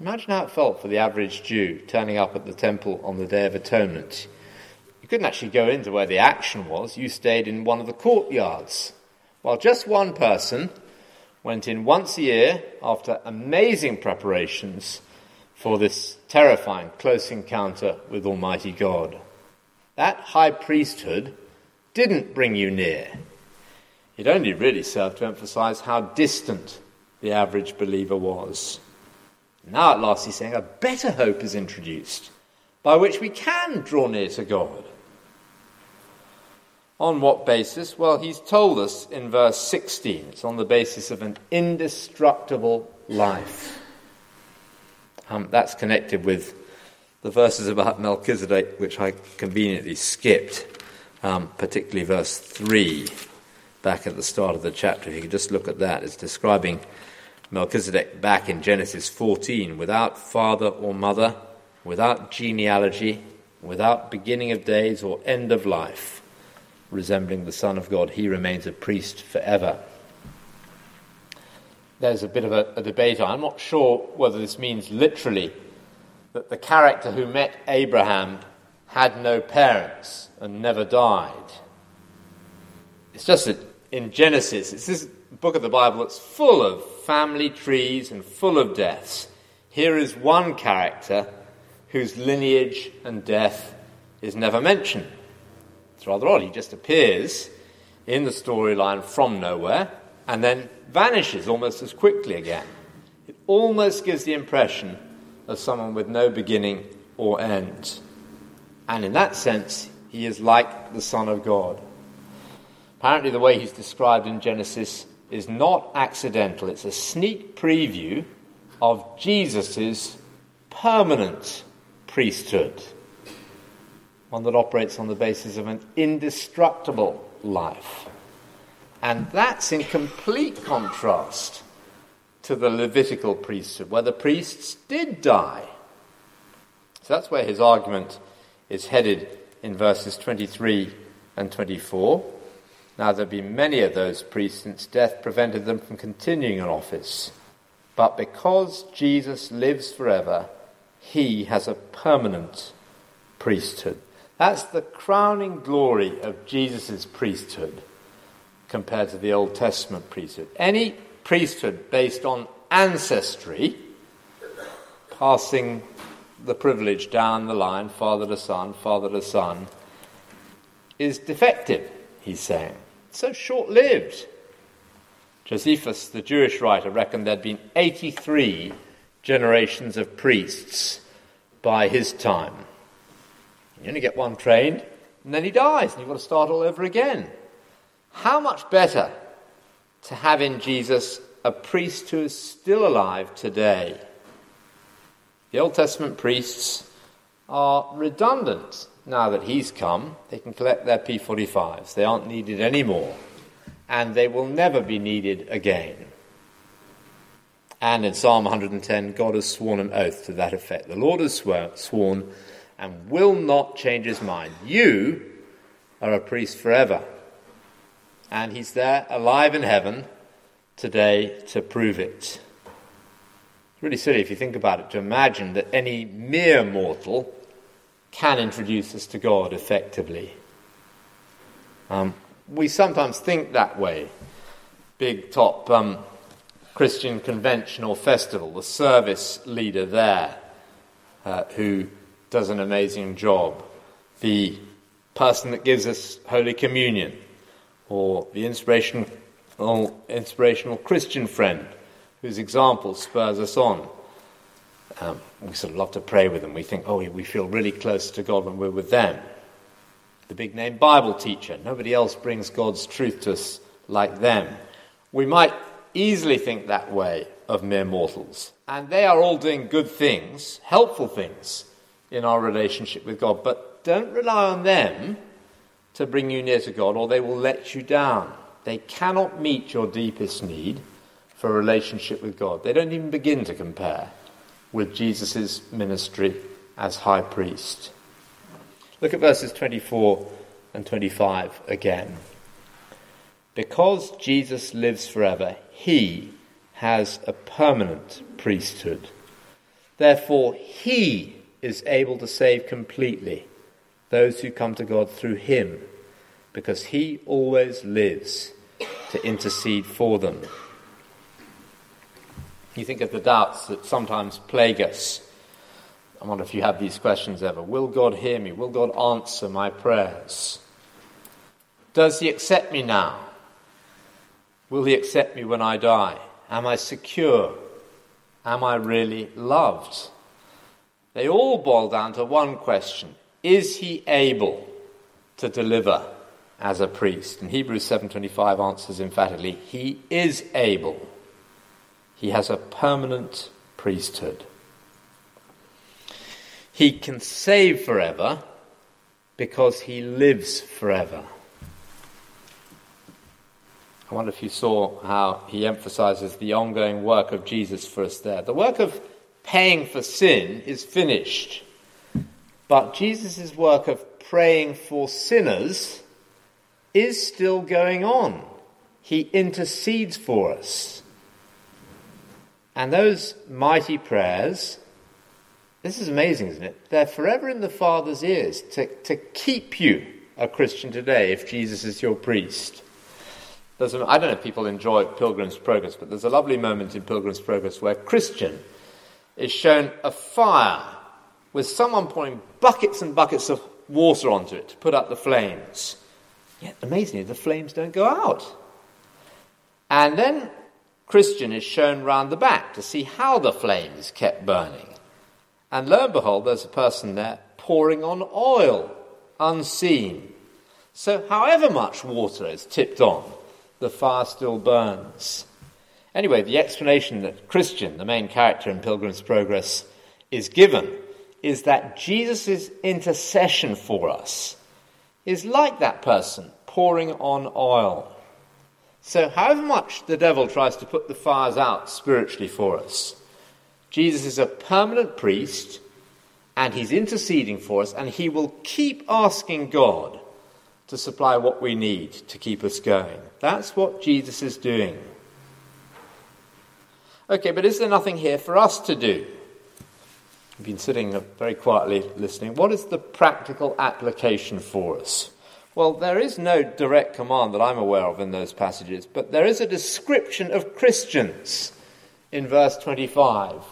Imagine 0.00 0.30
how 0.30 0.44
it 0.44 0.50
felt 0.50 0.80
for 0.80 0.88
the 0.88 0.98
average 0.98 1.42
Jew 1.42 1.80
turning 1.86 2.16
up 2.16 2.34
at 2.36 2.46
the 2.46 2.54
temple 2.54 3.00
on 3.04 3.18
the 3.18 3.26
Day 3.26 3.46
of 3.46 3.54
Atonement. 3.54 4.28
You 5.02 5.08
couldn't 5.08 5.26
actually 5.26 5.50
go 5.50 5.68
into 5.68 5.90
where 5.90 6.06
the 6.06 6.18
action 6.18 6.68
was, 6.68 6.96
you 6.96 7.08
stayed 7.08 7.48
in 7.48 7.64
one 7.64 7.80
of 7.80 7.86
the 7.86 7.92
courtyards. 7.92 8.92
While 9.42 9.58
just 9.58 9.88
one 9.88 10.14
person 10.14 10.70
went 11.42 11.66
in 11.66 11.84
once 11.84 12.16
a 12.16 12.22
year 12.22 12.62
after 12.82 13.20
amazing 13.24 13.98
preparations 13.98 15.00
for 15.58 15.76
this 15.76 16.16
terrifying 16.28 16.88
close 16.98 17.32
encounter 17.32 17.96
with 18.08 18.24
Almighty 18.24 18.70
God. 18.70 19.18
That 19.96 20.20
high 20.20 20.52
priesthood 20.52 21.36
didn't 21.94 22.32
bring 22.32 22.54
you 22.54 22.70
near. 22.70 23.08
It 24.16 24.28
only 24.28 24.52
really 24.52 24.84
served 24.84 25.18
to 25.18 25.26
emphasize 25.26 25.80
how 25.80 26.02
distant 26.02 26.78
the 27.20 27.32
average 27.32 27.76
believer 27.76 28.16
was. 28.16 28.78
Now, 29.66 29.94
at 29.94 30.00
last, 30.00 30.26
he's 30.26 30.36
saying 30.36 30.54
a 30.54 30.62
better 30.62 31.10
hope 31.10 31.42
is 31.42 31.56
introduced 31.56 32.30
by 32.84 32.94
which 32.94 33.20
we 33.20 33.28
can 33.28 33.80
draw 33.80 34.06
near 34.06 34.28
to 34.28 34.44
God. 34.44 34.84
On 37.00 37.20
what 37.20 37.46
basis? 37.46 37.98
Well, 37.98 38.18
he's 38.20 38.38
told 38.38 38.78
us 38.78 39.08
in 39.10 39.28
verse 39.28 39.58
16. 39.58 40.26
It's 40.30 40.44
on 40.44 40.56
the 40.56 40.64
basis 40.64 41.10
of 41.10 41.20
an 41.20 41.36
indestructible 41.50 42.88
life. 43.08 43.77
Um, 45.30 45.48
that's 45.50 45.74
connected 45.74 46.24
with 46.24 46.54
the 47.22 47.30
verses 47.30 47.68
about 47.68 48.00
Melchizedek, 48.00 48.78
which 48.78 48.98
I 48.98 49.12
conveniently 49.36 49.94
skipped, 49.94 50.66
um, 51.22 51.48
particularly 51.58 52.04
verse 52.04 52.38
3, 52.38 53.08
back 53.82 54.06
at 54.06 54.16
the 54.16 54.22
start 54.22 54.54
of 54.54 54.62
the 54.62 54.70
chapter. 54.70 55.10
If 55.10 55.16
you 55.16 55.22
could 55.22 55.30
just 55.30 55.50
look 55.50 55.68
at 55.68 55.80
that, 55.80 56.02
it's 56.02 56.16
describing 56.16 56.80
Melchizedek 57.50 58.20
back 58.20 58.48
in 58.48 58.62
Genesis 58.62 59.08
14 59.08 59.76
without 59.76 60.16
father 60.16 60.68
or 60.68 60.94
mother, 60.94 61.34
without 61.84 62.30
genealogy, 62.30 63.22
without 63.60 64.10
beginning 64.10 64.52
of 64.52 64.64
days 64.64 65.02
or 65.02 65.20
end 65.24 65.52
of 65.52 65.66
life, 65.66 66.22
resembling 66.90 67.44
the 67.44 67.52
Son 67.52 67.76
of 67.76 67.90
God, 67.90 68.10
he 68.10 68.28
remains 68.28 68.66
a 68.66 68.72
priest 68.72 69.22
forever. 69.22 69.78
There's 72.00 72.22
a 72.22 72.28
bit 72.28 72.44
of 72.44 72.52
a, 72.52 72.72
a 72.76 72.82
debate. 72.82 73.20
I'm 73.20 73.40
not 73.40 73.58
sure 73.58 73.98
whether 74.16 74.38
this 74.38 74.58
means 74.58 74.90
literally 74.90 75.52
that 76.32 76.48
the 76.48 76.56
character 76.56 77.10
who 77.10 77.26
met 77.26 77.56
Abraham 77.66 78.38
had 78.86 79.20
no 79.22 79.40
parents 79.40 80.28
and 80.40 80.62
never 80.62 80.84
died. 80.84 81.52
It's 83.14 83.24
just 83.24 83.46
that 83.46 83.58
in 83.90 84.12
Genesis, 84.12 84.72
it's 84.72 84.86
this 84.86 85.06
book 85.40 85.56
of 85.56 85.62
the 85.62 85.68
Bible 85.68 86.00
that's 86.00 86.18
full 86.18 86.62
of 86.62 86.84
family 87.02 87.50
trees 87.50 88.12
and 88.12 88.24
full 88.24 88.58
of 88.58 88.76
deaths. 88.76 89.28
Here 89.70 89.96
is 89.96 90.16
one 90.16 90.54
character 90.54 91.26
whose 91.88 92.16
lineage 92.16 92.90
and 93.04 93.24
death 93.24 93.74
is 94.22 94.36
never 94.36 94.60
mentioned. 94.60 95.06
It's 95.96 96.06
rather 96.06 96.28
odd. 96.28 96.42
He 96.42 96.50
just 96.50 96.72
appears 96.72 97.50
in 98.06 98.24
the 98.24 98.30
storyline 98.30 99.02
from 99.02 99.40
nowhere 99.40 99.90
and 100.28 100.44
then 100.44 100.68
vanishes 100.90 101.48
almost 101.48 101.82
as 101.82 101.92
quickly 101.92 102.34
again. 102.36 102.66
It 103.26 103.36
almost 103.46 104.04
gives 104.04 104.24
the 104.24 104.34
impression 104.34 104.98
of 105.48 105.58
someone 105.58 105.94
with 105.94 106.06
no 106.06 106.28
beginning 106.28 106.84
or 107.16 107.40
end. 107.40 107.98
And 108.88 109.04
in 109.04 109.14
that 109.14 109.34
sense, 109.34 109.90
he 110.10 110.26
is 110.26 110.38
like 110.38 110.92
the 110.92 111.00
Son 111.00 111.28
of 111.28 111.42
God. 111.42 111.80
Apparently, 112.98 113.30
the 113.30 113.38
way 113.38 113.58
he's 113.58 113.72
described 113.72 114.26
in 114.26 114.40
Genesis 114.40 115.06
is 115.30 115.48
not 115.48 115.90
accidental, 115.94 116.68
it's 116.68 116.84
a 116.84 116.92
sneak 116.92 117.56
preview 117.56 118.24
of 118.80 119.18
Jesus' 119.18 120.16
permanent 120.70 121.64
priesthood, 122.06 122.82
one 124.30 124.42
that 124.44 124.54
operates 124.54 124.98
on 124.98 125.06
the 125.06 125.14
basis 125.14 125.56
of 125.56 125.66
an 125.66 125.80
indestructible 125.96 127.28
life. 127.42 128.08
And 129.02 129.30
that's 129.30 129.70
in 129.72 129.84
complete 129.84 130.64
contrast 130.64 131.62
to 132.42 132.56
the 132.56 132.70
Levitical 132.70 133.34
priesthood, 133.34 133.90
where 133.90 134.02
the 134.02 134.12
priests 134.12 134.74
did 134.88 135.20
die. 135.20 135.68
So 137.02 137.14
that's 137.14 137.30
where 137.30 137.44
his 137.44 137.60
argument 137.60 138.18
is 138.68 138.86
headed 138.86 139.28
in 139.62 139.76
verses 139.76 140.16
23 140.16 140.92
and 141.36 141.52
24. 141.52 142.24
Now 142.98 143.12
there 143.12 143.26
be 143.26 143.42
many 143.42 143.80
of 143.80 143.94
those 143.94 144.22
priests 144.22 144.62
since 144.62 144.86
death 144.86 145.22
prevented 145.22 145.64
them 145.64 145.78
from 145.78 145.96
continuing 145.96 146.58
in 146.58 146.64
office. 146.64 147.30
But 147.94 148.16
because 148.16 148.84
Jesus 148.92 149.50
lives 149.52 149.92
forever, 149.92 150.48
he 151.00 151.44
has 151.44 151.68
a 151.68 151.74
permanent 151.74 152.72
priesthood. 153.38 153.98
That's 154.38 154.64
the 154.64 154.82
crowning 154.82 155.60
glory 155.60 156.20
of 156.22 156.46
Jesus' 156.46 157.06
priesthood 157.06 157.82
compared 158.68 159.08
to 159.10 159.18
the 159.18 159.32
Old 159.32 159.54
Testament 159.54 160.10
priesthood. 160.10 160.48
Any 160.56 160.94
priesthood 161.24 161.90
based 161.90 162.24
on 162.24 162.46
ancestry, 162.70 163.76
passing 165.18 165.82
the 166.44 166.54
privilege 166.54 167.10
down 167.10 167.46
the 167.46 167.54
line, 167.54 167.88
father 167.88 168.26
to 168.26 168.36
son, 168.36 168.72
father 168.74 169.08
to 169.08 169.22
son, 169.22 169.66
is 170.98 171.18
defective, 171.18 171.90
he's 172.20 172.40
saying. 172.40 172.74
So 173.10 173.32
short 173.32 173.70
lived. 173.70 174.26
Josephus, 175.44 176.08
the 176.08 176.22
Jewish 176.22 176.60
writer, 176.60 176.90
reckoned 176.90 177.26
there'd 177.26 177.42
been 177.42 177.58
83 177.74 178.72
generations 179.22 179.96
of 179.96 180.16
priests 180.16 181.00
by 181.62 181.88
his 181.88 182.12
time. 182.12 182.54
You 183.82 183.88
only 183.88 184.00
get 184.00 184.16
one 184.16 184.36
trained, 184.36 184.84
and 185.24 185.32
then 185.34 185.44
he 185.44 185.50
dies, 185.50 185.92
and 185.92 186.00
you've 186.00 186.08
got 186.08 186.18
to 186.18 186.22
start 186.22 186.50
all 186.50 186.60
over 186.60 186.82
again. 186.82 187.30
How 188.22 188.40
much 188.40 188.68
better 188.68 189.12
to 190.02 190.14
have 190.16 190.42
in 190.42 190.58
Jesus 190.58 191.20
a 191.44 191.52
priest 191.52 192.10
who 192.10 192.18
is 192.18 192.36
still 192.36 192.84
alive 192.84 193.32
today? 193.36 193.96
The 195.52 195.60
Old 195.60 195.74
Testament 195.74 196.18
priests 196.18 196.90
are 197.48 197.88
redundant 197.94 198.88
now 199.06 199.30
that 199.30 199.44
he's 199.44 199.70
come. 199.70 200.16
They 200.30 200.40
can 200.40 200.52
collect 200.52 200.84
their 200.84 200.98
P45s, 200.98 201.94
they 201.94 202.04
aren't 202.04 202.26
needed 202.26 202.60
anymore, 202.60 203.14
and 203.88 204.16
they 204.16 204.26
will 204.26 204.48
never 204.48 204.80
be 204.80 204.98
needed 204.98 205.46
again. 205.48 206.06
And 207.80 208.04
in 208.04 208.14
Psalm 208.14 208.46
110, 208.46 209.12
God 209.12 209.36
has 209.36 209.46
sworn 209.48 209.78
an 209.78 209.92
oath 209.92 210.26
to 210.26 210.32
that 210.32 210.52
effect. 210.52 210.88
The 210.88 210.96
Lord 210.96 211.20
has 211.20 211.40
sworn 211.76 212.32
and 212.80 213.08
will 213.08 213.36
not 213.36 213.76
change 213.76 214.06
his 214.06 214.20
mind. 214.20 214.54
You 214.66 215.24
are 216.02 216.14
a 216.14 216.18
priest 216.18 216.56
forever 216.56 217.04
and 218.30 218.52
he's 218.52 218.72
there 218.72 219.06
alive 219.08 219.54
in 219.54 219.62
heaven 219.62 220.04
today 220.76 221.40
to 221.48 221.62
prove 221.62 221.98
it. 221.98 222.40
It's 223.74 223.82
really 223.82 223.96
silly 223.96 224.20
if 224.20 224.30
you 224.30 224.36
think 224.36 224.56
about 224.56 224.80
it 224.80 224.90
to 224.90 224.98
imagine 224.98 225.52
that 225.54 225.68
any 225.72 226.04
mere 226.04 226.64
mortal 226.64 227.32
can 228.10 228.38
introduce 228.38 228.94
us 228.94 229.06
to 229.08 229.18
God 229.18 229.52
effectively. 229.52 230.32
Um, 231.90 232.14
we 232.48 232.68
sometimes 232.68 233.18
think 233.18 233.52
that 233.52 233.78
way. 233.78 234.08
Big 234.98 235.30
top 235.30 235.70
um, 235.70 235.98
Christian 236.74 237.20
convention 237.20 237.84
or 237.84 237.94
festival, 237.94 238.52
the 238.52 238.62
service 238.62 239.40
leader 239.46 239.86
there, 239.86 240.36
uh, 241.24 241.44
who 241.56 241.86
does 242.30 242.50
an 242.50 242.60
amazing 242.60 243.16
job. 243.16 243.62
The 244.20 244.58
person 245.14 245.52
that 245.52 245.64
gives 245.64 245.86
us 245.86 246.18
Holy 246.26 246.54
Communion, 246.54 247.16
or 247.88 248.26
the 248.32 248.46
inspirational, 248.46 249.06
inspirational 250.08 250.76
Christian 250.76 251.26
friend 251.26 251.66
whose 252.22 252.38
example 252.38 252.94
spurs 252.94 253.38
us 253.38 253.56
on. 253.56 253.88
Um, 255.00 255.20
we 255.40 255.52
sort 255.52 255.72
of 255.72 255.76
love 255.76 255.92
to 255.92 256.00
pray 256.00 256.28
with 256.28 256.42
them. 256.42 256.54
We 256.54 256.62
think, 256.62 256.84
oh, 256.86 256.98
we 256.98 257.24
feel 257.24 257.46
really 257.46 257.72
close 257.72 258.10
to 258.12 258.22
God 258.22 258.44
when 258.44 258.56
we're 258.56 258.70
with 258.70 258.90
them. 258.90 259.20
The 260.26 260.34
big 260.34 260.54
name 260.54 260.76
Bible 260.76 261.14
teacher. 261.14 261.58
Nobody 261.64 261.94
else 261.94 262.14
brings 262.14 262.50
God's 262.50 262.86
truth 262.86 263.22
to 263.22 263.32
us 263.32 263.60
like 263.86 264.20
them. 264.20 264.54
We 265.12 265.24
might 265.24 265.54
easily 265.94 266.38
think 266.38 266.66
that 266.66 266.92
way 266.92 267.28
of 267.48 267.62
mere 267.62 267.84
mortals. 267.84 268.52
And 268.66 268.90
they 268.90 269.06
are 269.06 269.20
all 269.20 269.38
doing 269.38 269.68
good 269.68 269.90
things, 269.90 270.60
helpful 270.64 271.08
things 271.08 271.64
in 272.10 272.24
our 272.24 272.40
relationship 272.40 273.06
with 273.06 273.20
God. 273.20 273.42
But 273.42 273.84
don't 273.84 274.12
rely 274.12 274.50
on 274.50 274.64
them 274.64 275.16
to 275.98 276.06
bring 276.06 276.30
you 276.30 276.40
near 276.40 276.60
to 276.60 276.70
God, 276.70 276.96
or 276.96 277.08
they 277.08 277.18
will 277.18 277.36
let 277.36 277.74
you 277.74 277.82
down. 277.82 278.32
They 278.62 278.78
cannot 278.78 279.40
meet 279.40 279.74
your 279.74 279.88
deepest 279.88 280.44
need 280.44 280.80
for 281.34 281.50
a 281.50 281.52
relationship 281.52 282.22
with 282.22 282.38
God. 282.38 282.62
They 282.62 282.72
don't 282.72 282.92
even 282.92 283.10
begin 283.10 283.44
to 283.46 283.54
compare 283.54 284.12
with 284.72 284.94
Jesus' 284.94 285.60
ministry 285.72 286.36
as 286.76 286.94
high 286.94 287.22
priest. 287.22 287.90
Look 289.00 289.12
at 289.12 289.18
verses 289.18 289.52
24 289.52 290.24
and 290.72 290.86
25 290.86 291.62
again. 291.66 292.16
Because 293.56 294.16
Jesus 294.18 294.74
lives 294.74 295.08
forever, 295.08 295.56
he 295.72 296.32
has 296.74 297.18
a 297.26 297.32
permanent 297.32 298.22
priesthood. 298.38 299.08
Therefore, 299.96 300.54
he 300.54 301.34
is 301.60 301.82
able 301.88 302.18
to 302.18 302.28
save 302.28 302.68
completely 302.68 303.48
those 304.10 304.40
who 304.40 304.50
come 304.50 304.74
to 304.76 304.84
God 304.84 305.10
through 305.10 305.34
him, 305.34 305.80
because 306.52 306.84
he 306.84 307.20
always 307.26 307.84
lives 307.84 308.52
to 309.10 309.24
intercede 309.24 309.86
for 309.86 310.18
them. 310.18 310.42
You 312.74 312.84
think 312.84 313.00
of 313.00 313.10
the 313.10 313.20
doubts 313.20 313.66
that 313.66 313.84
sometimes 313.84 314.38
plague 314.38 314.80
us. 314.80 315.20
I 316.22 316.26
wonder 316.26 316.44
if 316.44 316.54
you 316.54 316.62
have 316.62 316.80
these 316.80 316.98
questions 316.98 317.42
ever. 317.42 317.62
Will 317.62 317.86
God 317.86 318.14
hear 318.14 318.38
me? 318.38 318.52
Will 318.52 318.68
God 318.68 318.96
answer 318.96 319.48
my 319.48 319.70
prayers? 319.70 320.58
Does 321.92 322.20
He 322.20 322.28
accept 322.28 322.72
me 322.72 322.82
now? 322.82 323.18
Will 324.70 324.84
He 324.84 324.94
accept 324.94 325.36
me 325.36 325.44
when 325.44 325.62
I 325.62 325.76
die? 325.76 326.18
Am 326.50 326.66
I 326.66 326.76
secure? 326.76 327.54
Am 328.44 328.64
I 328.64 328.76
really 328.76 329.30
loved? 329.34 330.10
They 331.14 331.28
all 331.28 331.58
boil 331.58 331.88
down 331.88 332.12
to 332.14 332.24
one 332.24 332.56
question 332.56 333.14
Is 333.42 333.76
He 333.76 334.02
able 334.06 334.68
to 335.36 335.48
deliver 335.48 336.04
as 336.60 336.80
a 336.80 336.88
priest? 336.88 337.40
And 337.40 337.50
Hebrews 337.50 337.84
7:25 337.84 338.60
answers 338.60 339.00
emphatically, 339.00 339.52
He 339.52 340.02
is 340.10 340.44
able. 340.54 341.08
He 342.16 342.30
has 342.30 342.50
a 342.50 342.56
permanent 342.56 343.50
priesthood. 343.76 344.44
He 346.72 346.92
can 346.92 347.20
save 347.20 347.80
forever 347.82 348.42
because 349.36 349.80
he 349.80 350.02
lives 350.02 350.60
forever. 350.60 351.24
I 354.10 354.14
wonder 354.14 354.30
if 354.30 354.42
you 354.42 354.48
saw 354.48 355.00
how 355.02 355.42
he 355.48 355.66
emphasizes 355.66 356.36
the 356.36 356.52
ongoing 356.52 357.02
work 357.02 357.32
of 357.32 357.44
Jesus 357.44 357.86
for 357.86 358.04
us 358.04 358.18
there. 358.18 358.42
The 358.42 358.54
work 358.54 358.78
of 358.78 359.00
paying 359.42 359.86
for 359.86 360.02
sin 360.02 360.62
is 360.66 360.84
finished, 360.84 361.62
but 362.68 362.94
Jesus' 362.94 363.56
work 363.56 363.88
of 363.88 364.04
praying 364.20 364.74
for 364.74 365.08
sinners 365.08 366.02
is 366.92 367.26
still 367.26 367.62
going 367.62 368.04
on. 368.04 368.44
He 369.00 369.20
intercedes 369.20 370.16
for 370.16 370.52
us. 370.52 371.02
And 372.76 372.92
those 372.92 373.34
mighty 373.48 373.98
prayers, 373.98 374.78
this 375.82 375.98
is 375.98 376.08
amazing, 376.08 376.48
isn't 376.48 376.62
it? 376.62 376.90
They're 376.90 377.06
forever 377.06 377.48
in 377.48 377.60
the 377.60 377.70
Father's 377.70 378.22
ears 378.22 378.62
to, 378.72 378.86
to 379.04 379.16
keep 379.16 379.80
you 379.80 380.06
a 380.36 380.46
Christian 380.46 380.92
today 380.92 381.32
if 381.32 381.48
Jesus 381.48 381.84
is 381.84 382.02
your 382.02 382.14
priest. 382.14 382.82
There's 383.78 383.94
a, 383.94 384.04
I 384.06 384.18
don't 384.18 384.30
know 384.30 384.36
if 384.36 384.42
people 384.42 384.66
enjoy 384.66 385.06
Pilgrim's 385.06 385.56
Progress, 385.56 385.96
but 385.96 386.10
there's 386.10 386.24
a 386.24 386.30
lovely 386.30 386.56
moment 386.56 386.94
in 386.94 387.02
Pilgrim's 387.02 387.40
Progress 387.40 387.80
where 387.80 387.94
Christian 387.94 388.58
is 389.36 389.52
shown 389.52 389.90
a 390.04 390.10
fire 390.10 390.97
with 391.58 391.66
someone 391.66 392.06
pouring 392.06 392.40
buckets 392.60 393.02
and 393.02 393.16
buckets 393.16 393.50
of 393.50 393.60
water 393.88 394.30
onto 394.30 394.54
it 394.54 394.68
to 394.68 394.76
put 394.76 394.94
out 394.94 395.08
the 395.08 395.16
flames. 395.16 395.96
Yet, 396.60 396.76
amazingly, 396.82 397.24
the 397.24 397.34
flames 397.34 397.72
don't 397.72 397.92
go 397.92 398.06
out. 398.06 398.46
And 399.90 400.16
then 400.16 400.50
Christian 401.08 401.50
is 401.50 401.64
shown 401.64 402.04
round 402.04 402.30
the 402.30 402.36
back 402.36 402.74
to 402.74 402.80
see 402.80 403.02
how 403.02 403.40
the 403.40 403.52
flames 403.52 404.12
kept 404.12 404.46
burning. 404.46 404.86
And 405.72 405.88
lo 405.88 406.04
and 406.04 406.12
behold, 406.12 406.44
there's 406.44 406.64
a 406.64 406.68
person 406.68 407.16
there 407.16 407.40
pouring 407.56 408.04
on 408.04 408.22
oil, 408.32 408.94
unseen. 409.40 410.32
So, 410.92 411.26
however 411.28 411.70
much 411.70 412.04
water 412.04 412.46
is 412.46 412.66
tipped 412.66 413.00
on, 413.00 413.28
the 413.80 413.90
fire 413.90 414.26
still 414.26 414.60
burns. 414.60 415.44
Anyway, 416.14 416.40
the 416.40 416.58
explanation 416.58 417.22
that 417.22 417.48
Christian, 417.48 417.96
the 417.96 418.04
main 418.04 418.28
character 418.28 418.70
in 418.70 418.78
Pilgrim's 418.78 419.22
Progress, 419.22 419.84
is 420.30 420.48
given 420.48 420.88
is 421.42 421.62
that 421.62 421.96
Jesus' 421.96 422.70
intercession 422.82 423.76
for 423.76 424.10
us 424.10 424.56
is 425.24 425.44
like 425.44 425.80
that 425.80 426.02
person 426.02 426.50
pouring 426.66 427.12
on 427.12 427.50
oil. 427.54 428.10
So, 429.00 429.28
however 429.28 429.62
much 429.62 430.04
the 430.06 430.16
devil 430.16 430.48
tries 430.48 430.76
to 430.76 430.86
put 430.86 431.08
the 431.08 431.14
fires 431.14 431.56
out 431.56 431.88
spiritually 431.88 432.48
for 432.48 432.78
us, 432.78 433.14
Jesus 433.90 434.24
is 434.24 434.38
a 434.38 434.46
permanent 434.46 435.16
priest 435.16 435.80
and 436.58 436.74
he's 436.74 436.90
interceding 436.90 437.58
for 437.58 437.82
us, 437.82 437.94
and 437.94 438.08
he 438.08 438.28
will 438.28 438.48
keep 438.64 439.04
asking 439.08 439.70
God 439.70 440.18
to 440.88 440.98
supply 440.98 441.36
what 441.36 441.62
we 441.62 441.76
need 441.76 442.10
to 442.12 442.36
keep 442.36 442.64
us 442.64 442.80
going. 442.80 443.20
That's 443.38 443.76
what 443.76 444.02
Jesus 444.02 444.42
is 444.42 444.56
doing. 444.56 444.98
Okay, 447.30 447.52
but 447.52 447.64
is 447.64 447.78
there 447.78 447.88
nothing 447.88 448.16
here 448.16 448.38
for 448.38 448.56
us 448.56 448.80
to 448.80 448.96
do? 448.96 449.24
We've 450.58 450.66
been 450.66 450.78
sitting 450.78 451.18
very 451.38 451.54
quietly 451.54 452.04
listening. 452.16 452.54
What 452.54 452.72
is 452.72 452.86
the 452.86 452.98
practical 452.98 453.76
application 453.78 454.58
for 454.58 454.98
us? 454.98 455.30
Well, 455.76 455.92
there 455.92 456.18
is 456.18 456.36
no 456.36 456.64
direct 456.64 457.14
command 457.14 457.54
that 457.54 457.62
I'm 457.62 457.78
aware 457.78 458.04
of 458.04 458.18
in 458.18 458.32
those 458.32 458.52
passages, 458.52 459.06
but 459.06 459.30
there 459.30 459.46
is 459.46 459.60
a 459.60 459.66
description 459.66 460.50
of 460.50 460.74
Christians 460.74 461.72
in 462.32 462.48
verse 462.48 462.76
25 462.78 463.62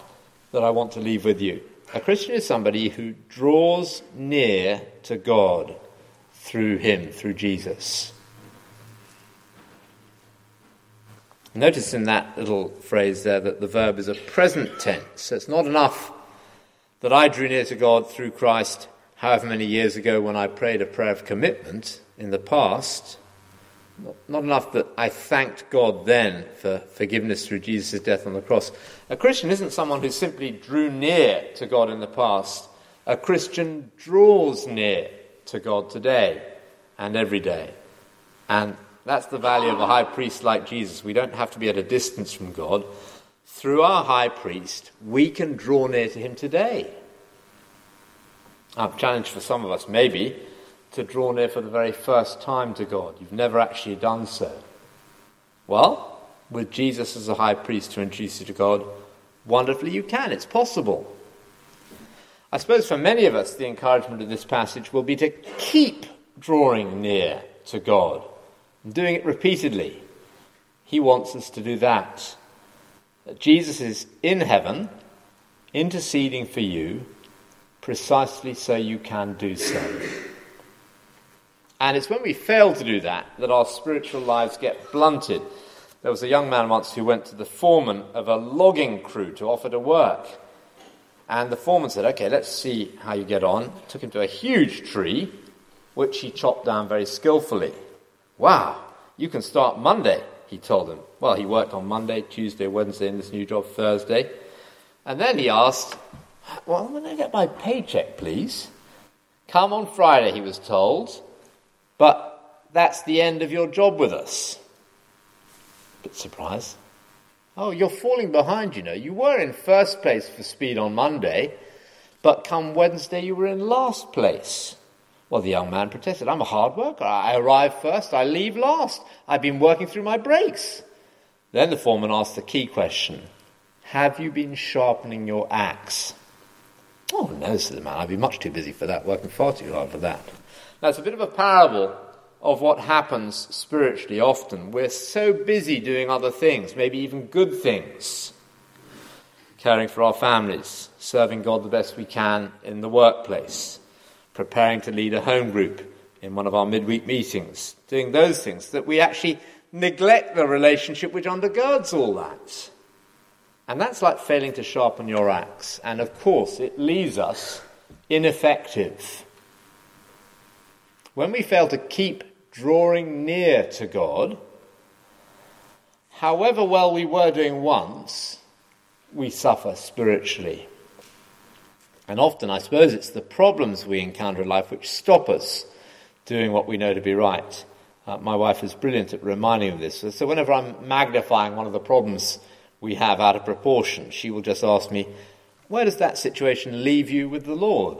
that 0.52 0.62
I 0.62 0.70
want 0.70 0.92
to 0.92 1.00
leave 1.00 1.24
with 1.24 1.40
you. 1.40 1.60
A 1.92 1.98
Christian 1.98 2.36
is 2.36 2.46
somebody 2.46 2.88
who 2.88 3.14
draws 3.28 4.02
near 4.14 4.80
to 5.04 5.16
God 5.16 5.74
through 6.34 6.76
Him, 6.78 7.10
through 7.10 7.34
Jesus. 7.34 8.12
Notice 11.52 11.94
in 11.94 12.04
that 12.04 12.38
little 12.38 12.68
phrase 12.68 13.24
there 13.24 13.40
that 13.40 13.60
the 13.60 13.66
verb 13.66 13.98
is 13.98 14.06
a 14.06 14.14
present 14.14 14.78
tense. 14.78 15.04
So 15.16 15.34
it's 15.34 15.48
not 15.48 15.66
enough 15.66 16.12
that 17.00 17.12
I 17.12 17.28
drew 17.28 17.48
near 17.48 17.64
to 17.64 17.74
God 17.74 18.10
through 18.10 18.32
Christ 18.32 18.88
however 19.16 19.46
many 19.46 19.64
years 19.64 19.96
ago 19.96 20.20
when 20.20 20.36
I 20.36 20.46
prayed 20.46 20.82
a 20.82 20.86
prayer 20.86 21.12
of 21.12 21.24
commitment 21.24 22.00
in 22.18 22.30
the 22.30 22.38
past, 22.38 23.18
not 24.28 24.42
enough 24.42 24.72
that 24.72 24.86
I 24.96 25.08
thanked 25.08 25.70
God 25.70 26.06
then 26.06 26.44
for 26.56 26.78
forgiveness 26.78 27.46
through 27.46 27.60
Jesus' 27.60 28.00
death 28.00 28.26
on 28.26 28.34
the 28.34 28.42
cross. 28.42 28.70
A 29.08 29.16
Christian 29.16 29.50
isn't 29.50 29.72
someone 29.72 30.02
who 30.02 30.10
simply 30.10 30.50
drew 30.50 30.90
near 30.90 31.44
to 31.56 31.66
God 31.66 31.90
in 31.90 32.00
the 32.00 32.06
past. 32.06 32.68
A 33.06 33.16
Christian 33.16 33.90
draws 33.96 34.66
near 34.66 35.08
to 35.46 35.60
God 35.60 35.90
today 35.90 36.42
and 36.98 37.16
every 37.16 37.40
day. 37.40 37.72
And 38.48 38.76
that's 39.04 39.26
the 39.26 39.38
value 39.38 39.70
of 39.70 39.80
a 39.80 39.86
high 39.86 40.04
priest 40.04 40.42
like 40.42 40.66
Jesus. 40.66 41.04
We 41.04 41.12
don't 41.12 41.34
have 41.34 41.52
to 41.52 41.58
be 41.58 41.68
at 41.68 41.78
a 41.78 41.82
distance 41.82 42.32
from 42.32 42.52
God. 42.52 42.84
Through 43.46 43.82
our 43.82 44.04
high 44.04 44.28
priest, 44.28 44.90
we 45.04 45.30
can 45.30 45.56
draw 45.56 45.86
near 45.86 46.08
to 46.08 46.18
him 46.18 46.34
today. 46.34 46.92
A 48.76 48.92
challenge 48.98 49.30
for 49.30 49.40
some 49.40 49.64
of 49.64 49.70
us, 49.70 49.88
maybe, 49.88 50.36
to 50.92 51.04
draw 51.04 51.32
near 51.32 51.48
for 51.48 51.60
the 51.60 51.70
very 51.70 51.92
first 51.92 52.40
time 52.40 52.74
to 52.74 52.84
God. 52.84 53.14
You've 53.20 53.32
never 53.32 53.58
actually 53.58 53.96
done 53.96 54.26
so. 54.26 54.52
Well, 55.66 56.20
with 56.50 56.70
Jesus 56.70 57.16
as 57.16 57.28
a 57.28 57.34
high 57.34 57.54
priest 57.54 57.92
to 57.92 58.02
introduce 58.02 58.40
you 58.40 58.46
to 58.46 58.52
God, 58.52 58.84
wonderfully 59.46 59.92
you 59.92 60.02
can. 60.02 60.32
It's 60.32 60.46
possible. 60.46 61.16
I 62.52 62.58
suppose 62.58 62.86
for 62.86 62.98
many 62.98 63.26
of 63.26 63.34
us, 63.34 63.54
the 63.54 63.66
encouragement 63.66 64.22
of 64.22 64.28
this 64.28 64.44
passage 64.44 64.92
will 64.92 65.02
be 65.02 65.16
to 65.16 65.30
keep 65.30 66.06
drawing 66.38 67.00
near 67.00 67.42
to 67.66 67.78
God, 67.80 68.22
and 68.84 68.92
doing 68.92 69.14
it 69.14 69.24
repeatedly. 69.24 70.02
He 70.84 71.00
wants 71.00 71.34
us 71.34 71.50
to 71.50 71.60
do 71.60 71.76
that. 71.78 72.36
Jesus 73.38 73.80
is 73.80 74.06
in 74.22 74.40
heaven, 74.40 74.88
interceding 75.74 76.46
for 76.46 76.60
you 76.60 77.04
precisely 77.80 78.54
so 78.54 78.74
you 78.74 78.98
can 78.98 79.34
do 79.34 79.54
so. 79.54 79.80
And 81.78 81.96
it's 81.96 82.08
when 82.08 82.22
we 82.22 82.32
fail 82.32 82.72
to 82.74 82.84
do 82.84 83.00
that 83.00 83.26
that 83.38 83.50
our 83.50 83.66
spiritual 83.66 84.22
lives 84.22 84.56
get 84.56 84.90
blunted. 84.92 85.42
There 86.02 86.10
was 86.10 86.22
a 86.22 86.28
young 86.28 86.48
man 86.48 86.68
once 86.68 86.94
who 86.94 87.04
went 87.04 87.26
to 87.26 87.36
the 87.36 87.44
foreman 87.44 88.04
of 88.14 88.28
a 88.28 88.36
logging 88.36 89.02
crew 89.02 89.32
to 89.34 89.46
offer 89.46 89.68
to 89.68 89.78
work. 89.78 90.26
And 91.28 91.50
the 91.50 91.56
foreman 91.56 91.90
said, 91.90 92.04
Okay, 92.04 92.28
let's 92.28 92.48
see 92.48 92.92
how 93.00 93.14
you 93.14 93.24
get 93.24 93.44
on. 93.44 93.72
Took 93.88 94.02
him 94.02 94.10
to 94.10 94.20
a 94.20 94.26
huge 94.26 94.90
tree, 94.90 95.32
which 95.94 96.20
he 96.20 96.30
chopped 96.30 96.64
down 96.64 96.88
very 96.88 97.06
skillfully. 97.06 97.72
Wow, 98.38 98.82
you 99.16 99.28
can 99.28 99.42
start 99.42 99.78
Monday, 99.78 100.22
he 100.48 100.58
told 100.58 100.88
him. 100.88 100.98
Well, 101.20 101.34
he 101.34 101.46
worked 101.46 101.74
on 101.74 101.86
Monday, 101.86 102.22
Tuesday, 102.22 102.66
Wednesday 102.66 103.08
in 103.08 103.16
this 103.16 103.32
new 103.32 103.44
job 103.44 103.66
Thursday. 103.66 104.30
And 105.04 105.20
then 105.20 105.38
he 105.38 105.48
asked, 105.48 105.96
Well, 106.66 106.88
when 106.88 107.06
I 107.06 107.16
get 107.16 107.32
my 107.32 107.46
paycheck, 107.46 108.16
please? 108.16 108.68
Come 109.48 109.72
on 109.72 109.86
Friday, 109.86 110.32
he 110.32 110.40
was 110.40 110.58
told. 110.58 111.22
But 111.98 112.62
that's 112.72 113.02
the 113.02 113.22
end 113.22 113.42
of 113.42 113.52
your 113.52 113.66
job 113.68 113.98
with 113.98 114.12
us. 114.12 114.58
A 116.00 116.08
Bit 116.08 116.16
surprised. 116.16 116.76
Oh, 117.56 117.70
you're 117.70 117.88
falling 117.88 118.32
behind, 118.32 118.76
you 118.76 118.82
know. 118.82 118.92
You 118.92 119.14
were 119.14 119.38
in 119.38 119.52
first 119.52 120.02
place 120.02 120.28
for 120.28 120.42
speed 120.42 120.76
on 120.76 120.94
Monday, 120.94 121.54
but 122.20 122.44
come 122.44 122.74
Wednesday 122.74 123.22
you 123.22 123.34
were 123.34 123.46
in 123.46 123.60
last 123.60 124.12
place. 124.12 124.76
Well, 125.28 125.42
the 125.42 125.50
young 125.50 125.70
man 125.70 125.90
protested. 125.90 126.28
I'm 126.28 126.40
a 126.40 126.44
hard 126.44 126.76
worker. 126.76 127.04
I 127.04 127.36
arrive 127.36 127.80
first, 127.80 128.14
I 128.14 128.24
leave 128.24 128.56
last. 128.56 129.02
I've 129.26 129.42
been 129.42 129.58
working 129.58 129.86
through 129.86 130.04
my 130.04 130.18
breaks. 130.18 130.82
Then 131.52 131.70
the 131.70 131.76
foreman 131.76 132.10
asked 132.10 132.36
the 132.36 132.42
key 132.42 132.66
question 132.66 133.22
Have 133.84 134.20
you 134.20 134.30
been 134.30 134.54
sharpening 134.54 135.26
your 135.26 135.48
axe? 135.50 136.14
Oh, 137.12 137.34
no, 137.38 137.56
said 137.56 137.76
the 137.76 137.80
man. 137.80 137.98
I've 137.98 138.08
been 138.08 138.20
much 138.20 138.40
too 138.40 138.50
busy 138.50 138.72
for 138.72 138.86
that, 138.86 139.06
working 139.06 139.30
far 139.30 139.52
too 139.52 139.72
hard 139.72 139.90
for 139.90 139.98
that. 139.98 140.20
Now, 140.82 140.88
it's 140.88 140.98
a 140.98 141.02
bit 141.02 141.14
of 141.14 141.20
a 141.20 141.26
parable 141.26 141.96
of 142.42 142.60
what 142.60 142.78
happens 142.78 143.48
spiritually 143.50 144.20
often. 144.20 144.70
We're 144.70 144.88
so 144.88 145.32
busy 145.32 145.80
doing 145.80 146.10
other 146.10 146.30
things, 146.30 146.76
maybe 146.76 146.98
even 146.98 147.26
good 147.26 147.60
things, 147.60 148.32
caring 149.58 149.88
for 149.88 150.02
our 150.02 150.12
families, 150.12 150.88
serving 150.98 151.42
God 151.42 151.64
the 151.64 151.68
best 151.68 151.96
we 151.96 152.04
can 152.04 152.52
in 152.62 152.80
the 152.80 152.88
workplace, 152.88 153.80
preparing 154.36 154.82
to 154.82 154.92
lead 154.92 155.14
a 155.14 155.20
home 155.20 155.50
group 155.50 155.94
in 156.22 156.34
one 156.34 156.46
of 156.46 156.54
our 156.54 156.66
midweek 156.66 157.06
meetings, 157.06 157.74
doing 157.88 158.12
those 158.12 158.44
things 158.44 158.70
that 158.70 158.86
we 158.86 159.00
actually 159.00 159.40
neglect 159.72 160.36
the 160.36 160.46
relationship 160.46 161.12
which 161.12 161.24
undergirds 161.24 161.92
all 161.92 162.14
that. 162.14 162.70
And 163.66 163.80
that's 163.80 164.02
like 164.02 164.20
failing 164.20 164.52
to 164.52 164.62
sharpen 164.62 165.08
your 165.08 165.28
axe. 165.30 165.80
And 165.82 166.00
of 166.00 166.18
course, 166.20 166.60
it 166.60 166.78
leaves 166.78 167.18
us 167.18 167.62
ineffective. 168.08 169.24
When 171.14 171.32
we 171.32 171.42
fail 171.42 171.66
to 171.68 171.78
keep 171.78 172.22
drawing 172.50 173.24
near 173.24 173.64
to 173.72 173.86
God, 173.86 174.36
however 176.10 176.62
well 176.62 176.92
we 176.92 177.06
were 177.06 177.30
doing 177.30 177.62
once, 177.62 178.38
we 179.12 179.30
suffer 179.30 179.74
spiritually. 179.74 180.68
And 182.08 182.20
often, 182.20 182.50
I 182.50 182.58
suppose, 182.58 182.92
it's 182.92 183.10
the 183.10 183.20
problems 183.20 183.84
we 183.84 184.00
encounter 184.00 184.42
in 184.42 184.48
life 184.48 184.70
which 184.70 184.88
stop 184.88 185.28
us 185.28 185.66
doing 186.24 186.52
what 186.52 186.68
we 186.68 186.76
know 186.76 186.94
to 186.94 187.00
be 187.00 187.14
right. 187.14 187.64
Uh, 188.06 188.16
my 188.18 188.36
wife 188.36 188.62
is 188.62 188.74
brilliant 188.74 189.12
at 189.12 189.24
reminding 189.24 189.70
me 189.70 189.74
of 189.74 189.80
this. 189.80 190.16
So, 190.16 190.26
whenever 190.26 190.52
I'm 190.52 190.86
magnifying 190.86 191.56
one 191.56 191.66
of 191.66 191.72
the 191.72 191.80
problems 191.80 192.38
we 192.80 192.94
have 192.94 193.20
out 193.20 193.34
of 193.34 193.44
proportion, 193.44 194.10
she 194.10 194.30
will 194.30 194.42
just 194.42 194.62
ask 194.62 194.90
me, 194.90 195.08
Where 195.68 195.84
does 195.84 195.96
that 195.96 196.18
situation 196.18 196.84
leave 196.84 197.10
you 197.10 197.28
with 197.28 197.44
the 197.44 197.56
Lord? 197.56 197.98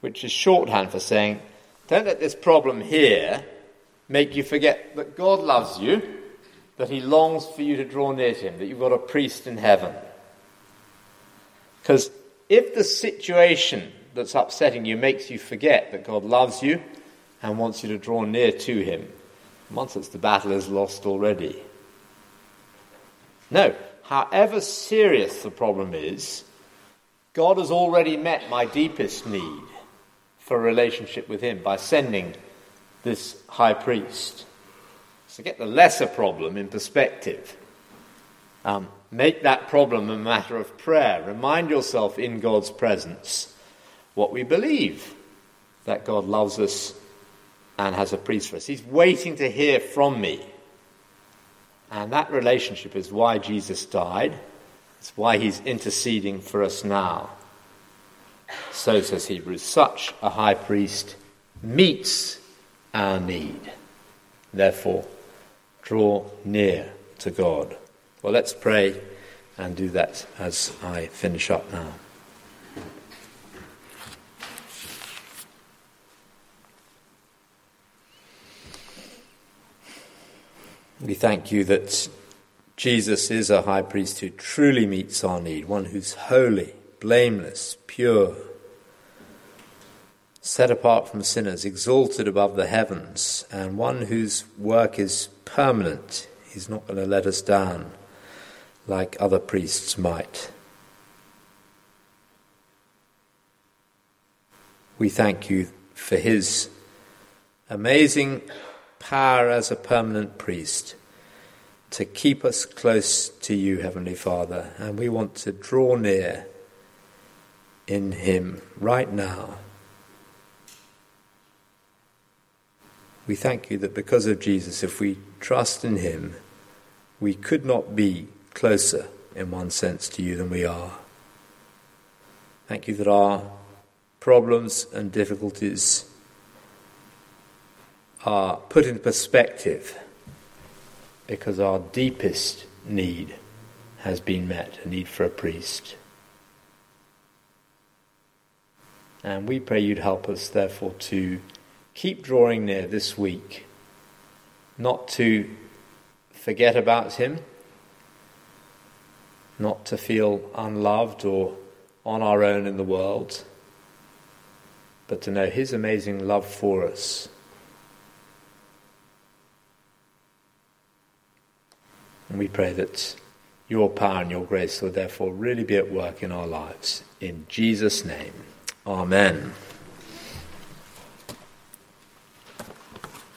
Which 0.00 0.22
is 0.22 0.30
shorthand 0.30 0.90
for 0.90 1.00
saying, 1.00 1.40
don't 1.88 2.04
let 2.04 2.20
this 2.20 2.34
problem 2.34 2.82
here 2.82 3.42
make 4.08 4.36
you 4.36 4.42
forget 4.42 4.94
that 4.96 5.16
God 5.16 5.40
loves 5.40 5.78
you, 5.78 6.02
that 6.76 6.90
He 6.90 7.00
longs 7.00 7.46
for 7.46 7.62
you 7.62 7.76
to 7.76 7.84
draw 7.84 8.12
near 8.12 8.34
to 8.34 8.40
Him, 8.40 8.58
that 8.58 8.66
you've 8.66 8.78
got 8.78 8.92
a 8.92 8.98
priest 8.98 9.46
in 9.46 9.56
heaven. 9.56 9.94
Because 11.80 12.10
if 12.48 12.74
the 12.74 12.84
situation 12.84 13.92
that's 14.14 14.34
upsetting 14.34 14.84
you 14.84 14.96
makes 14.96 15.30
you 15.30 15.38
forget 15.38 15.92
that 15.92 16.04
God 16.04 16.24
loves 16.24 16.62
you 16.62 16.82
and 17.42 17.58
wants 17.58 17.82
you 17.82 17.90
to 17.90 17.98
draw 17.98 18.24
near 18.24 18.52
to 18.52 18.82
Him, 18.82 19.08
once 19.70 19.96
it's 19.96 20.08
the 20.08 20.18
battle 20.18 20.52
is 20.52 20.68
lost 20.68 21.06
already. 21.06 21.62
No, 23.50 23.74
however 24.02 24.60
serious 24.60 25.42
the 25.42 25.50
problem 25.50 25.94
is, 25.94 26.44
God 27.34 27.58
has 27.58 27.70
already 27.70 28.16
met 28.16 28.48
my 28.50 28.64
deepest 28.64 29.26
need 29.26 29.62
for 30.38 30.56
a 30.56 30.60
relationship 30.60 31.28
with 31.28 31.42
Him 31.42 31.62
by 31.62 31.76
sending 31.76 32.34
this 33.02 33.40
high 33.48 33.74
priest. 33.74 34.46
So 35.26 35.42
get 35.42 35.58
the 35.58 35.66
lesser 35.66 36.06
problem 36.06 36.56
in 36.56 36.68
perspective. 36.68 37.56
Um, 38.68 38.88
make 39.10 39.44
that 39.44 39.68
problem 39.68 40.10
a 40.10 40.18
matter 40.18 40.58
of 40.58 40.76
prayer. 40.76 41.24
Remind 41.26 41.70
yourself 41.70 42.18
in 42.18 42.38
God's 42.38 42.68
presence 42.68 43.50
what 44.14 44.30
we 44.30 44.42
believe 44.42 45.14
that 45.86 46.04
God 46.04 46.26
loves 46.26 46.58
us 46.58 46.92
and 47.78 47.94
has 47.94 48.12
a 48.12 48.18
priest 48.18 48.50
for 48.50 48.56
us. 48.56 48.66
He's 48.66 48.84
waiting 48.84 49.36
to 49.36 49.50
hear 49.50 49.80
from 49.80 50.20
me. 50.20 50.44
And 51.90 52.12
that 52.12 52.30
relationship 52.30 52.94
is 52.94 53.10
why 53.10 53.38
Jesus 53.38 53.86
died. 53.86 54.34
It's 54.98 55.16
why 55.16 55.38
he's 55.38 55.60
interceding 55.60 56.42
for 56.42 56.62
us 56.62 56.84
now. 56.84 57.30
So 58.70 59.00
says 59.00 59.26
Hebrews, 59.26 59.62
such 59.62 60.12
a 60.20 60.28
high 60.28 60.52
priest 60.52 61.16
meets 61.62 62.38
our 62.92 63.18
need. 63.18 63.72
Therefore, 64.52 65.06
draw 65.80 66.26
near 66.44 66.92
to 67.20 67.30
God. 67.30 67.74
Well, 68.20 68.32
let's 68.32 68.52
pray 68.52 69.00
and 69.56 69.76
do 69.76 69.88
that 69.90 70.26
as 70.40 70.76
I 70.82 71.06
finish 71.06 71.50
up 71.50 71.70
now. 71.72 71.92
We 81.00 81.14
thank 81.14 81.52
you 81.52 81.62
that 81.64 82.08
Jesus 82.76 83.30
is 83.30 83.50
a 83.50 83.62
high 83.62 83.82
priest 83.82 84.18
who 84.18 84.30
truly 84.30 84.84
meets 84.84 85.22
our 85.22 85.40
need, 85.40 85.66
one 85.66 85.86
who's 85.86 86.14
holy, 86.14 86.74
blameless, 86.98 87.76
pure, 87.86 88.34
set 90.40 90.72
apart 90.72 91.08
from 91.08 91.22
sinners, 91.22 91.64
exalted 91.64 92.26
above 92.26 92.56
the 92.56 92.66
heavens, 92.66 93.44
and 93.52 93.78
one 93.78 94.02
whose 94.02 94.44
work 94.58 94.98
is 94.98 95.28
permanent. 95.44 96.26
He's 96.50 96.68
not 96.68 96.84
going 96.88 96.98
to 96.98 97.06
let 97.06 97.26
us 97.26 97.40
down 97.40 97.92
like 98.88 99.16
other 99.20 99.38
priests 99.38 99.96
might. 99.96 100.50
We 104.98 105.08
thank 105.08 105.48
you 105.48 105.68
for 105.94 106.16
his 106.16 106.70
amazing 107.70 108.42
power 108.98 109.48
as 109.48 109.70
a 109.70 109.76
permanent 109.76 110.38
priest 110.38 110.96
to 111.90 112.04
keep 112.04 112.44
us 112.44 112.66
close 112.66 113.28
to 113.28 113.54
you, 113.54 113.78
Heavenly 113.78 114.14
Father, 114.14 114.72
and 114.78 114.98
we 114.98 115.08
want 115.08 115.34
to 115.36 115.52
draw 115.52 115.96
near 115.96 116.46
in 117.86 118.12
Him 118.12 118.60
right 118.78 119.10
now. 119.10 119.58
We 123.26 123.34
thank 123.34 123.70
you 123.70 123.78
that 123.78 123.94
because 123.94 124.26
of 124.26 124.40
Jesus, 124.40 124.82
if 124.82 125.00
we 125.00 125.18
trust 125.40 125.84
in 125.84 125.96
Him, 125.96 126.34
we 127.20 127.34
could 127.34 127.64
not 127.64 127.96
be 127.96 128.28
closer 128.58 129.06
in 129.36 129.52
one 129.52 129.70
sense 129.70 130.08
to 130.08 130.20
you 130.20 130.34
than 130.34 130.50
we 130.50 130.64
are. 130.64 130.90
Thank 132.66 132.88
you 132.88 132.94
that 132.96 133.06
our 133.06 133.40
problems 134.18 134.84
and 134.92 135.12
difficulties 135.12 136.10
are 138.24 138.56
put 138.56 138.84
in 138.84 138.98
perspective 138.98 139.96
because 141.28 141.60
our 141.60 141.78
deepest 141.78 142.64
need 142.84 143.36
has 143.98 144.18
been 144.18 144.48
met 144.48 144.80
a 144.84 144.88
need 144.88 145.06
for 145.06 145.22
a 145.22 145.30
priest. 145.30 145.94
And 149.22 149.48
we 149.48 149.60
pray 149.60 149.78
you'd 149.78 149.98
help 149.98 150.28
us, 150.28 150.48
therefore, 150.48 150.94
to 150.98 151.40
keep 151.94 152.24
drawing 152.24 152.64
near 152.64 152.88
this 152.88 153.16
week, 153.16 153.66
not 154.76 155.06
to 155.10 155.48
forget 156.32 156.76
about 156.76 157.12
Him, 157.12 157.38
not 159.58 159.84
to 159.86 159.96
feel 159.96 160.40
unloved 160.54 161.24
or 161.24 161.56
on 162.04 162.22
our 162.22 162.42
own 162.42 162.66
in 162.66 162.76
the 162.76 162.84
world, 162.84 163.44
but 165.06 165.20
to 165.22 165.30
know 165.30 165.46
His 165.46 165.72
amazing 165.72 166.26
love 166.26 166.46
for 166.46 166.86
us. 166.86 167.28
And 172.28 172.38
we 172.38 172.48
pray 172.48 172.72
that 172.74 173.16
Your 173.68 173.90
power 173.90 174.22
and 174.22 174.30
your 174.30 174.44
grace 174.44 174.80
will 174.80 174.90
therefore 174.90 175.32
really 175.32 175.64
be 175.64 175.76
at 175.76 175.90
work 175.90 176.22
in 176.22 176.32
our 176.32 176.46
lives. 176.46 177.02
In 177.20 177.46
Jesus' 177.48 178.04
name, 178.04 178.32
Amen. 178.86 179.52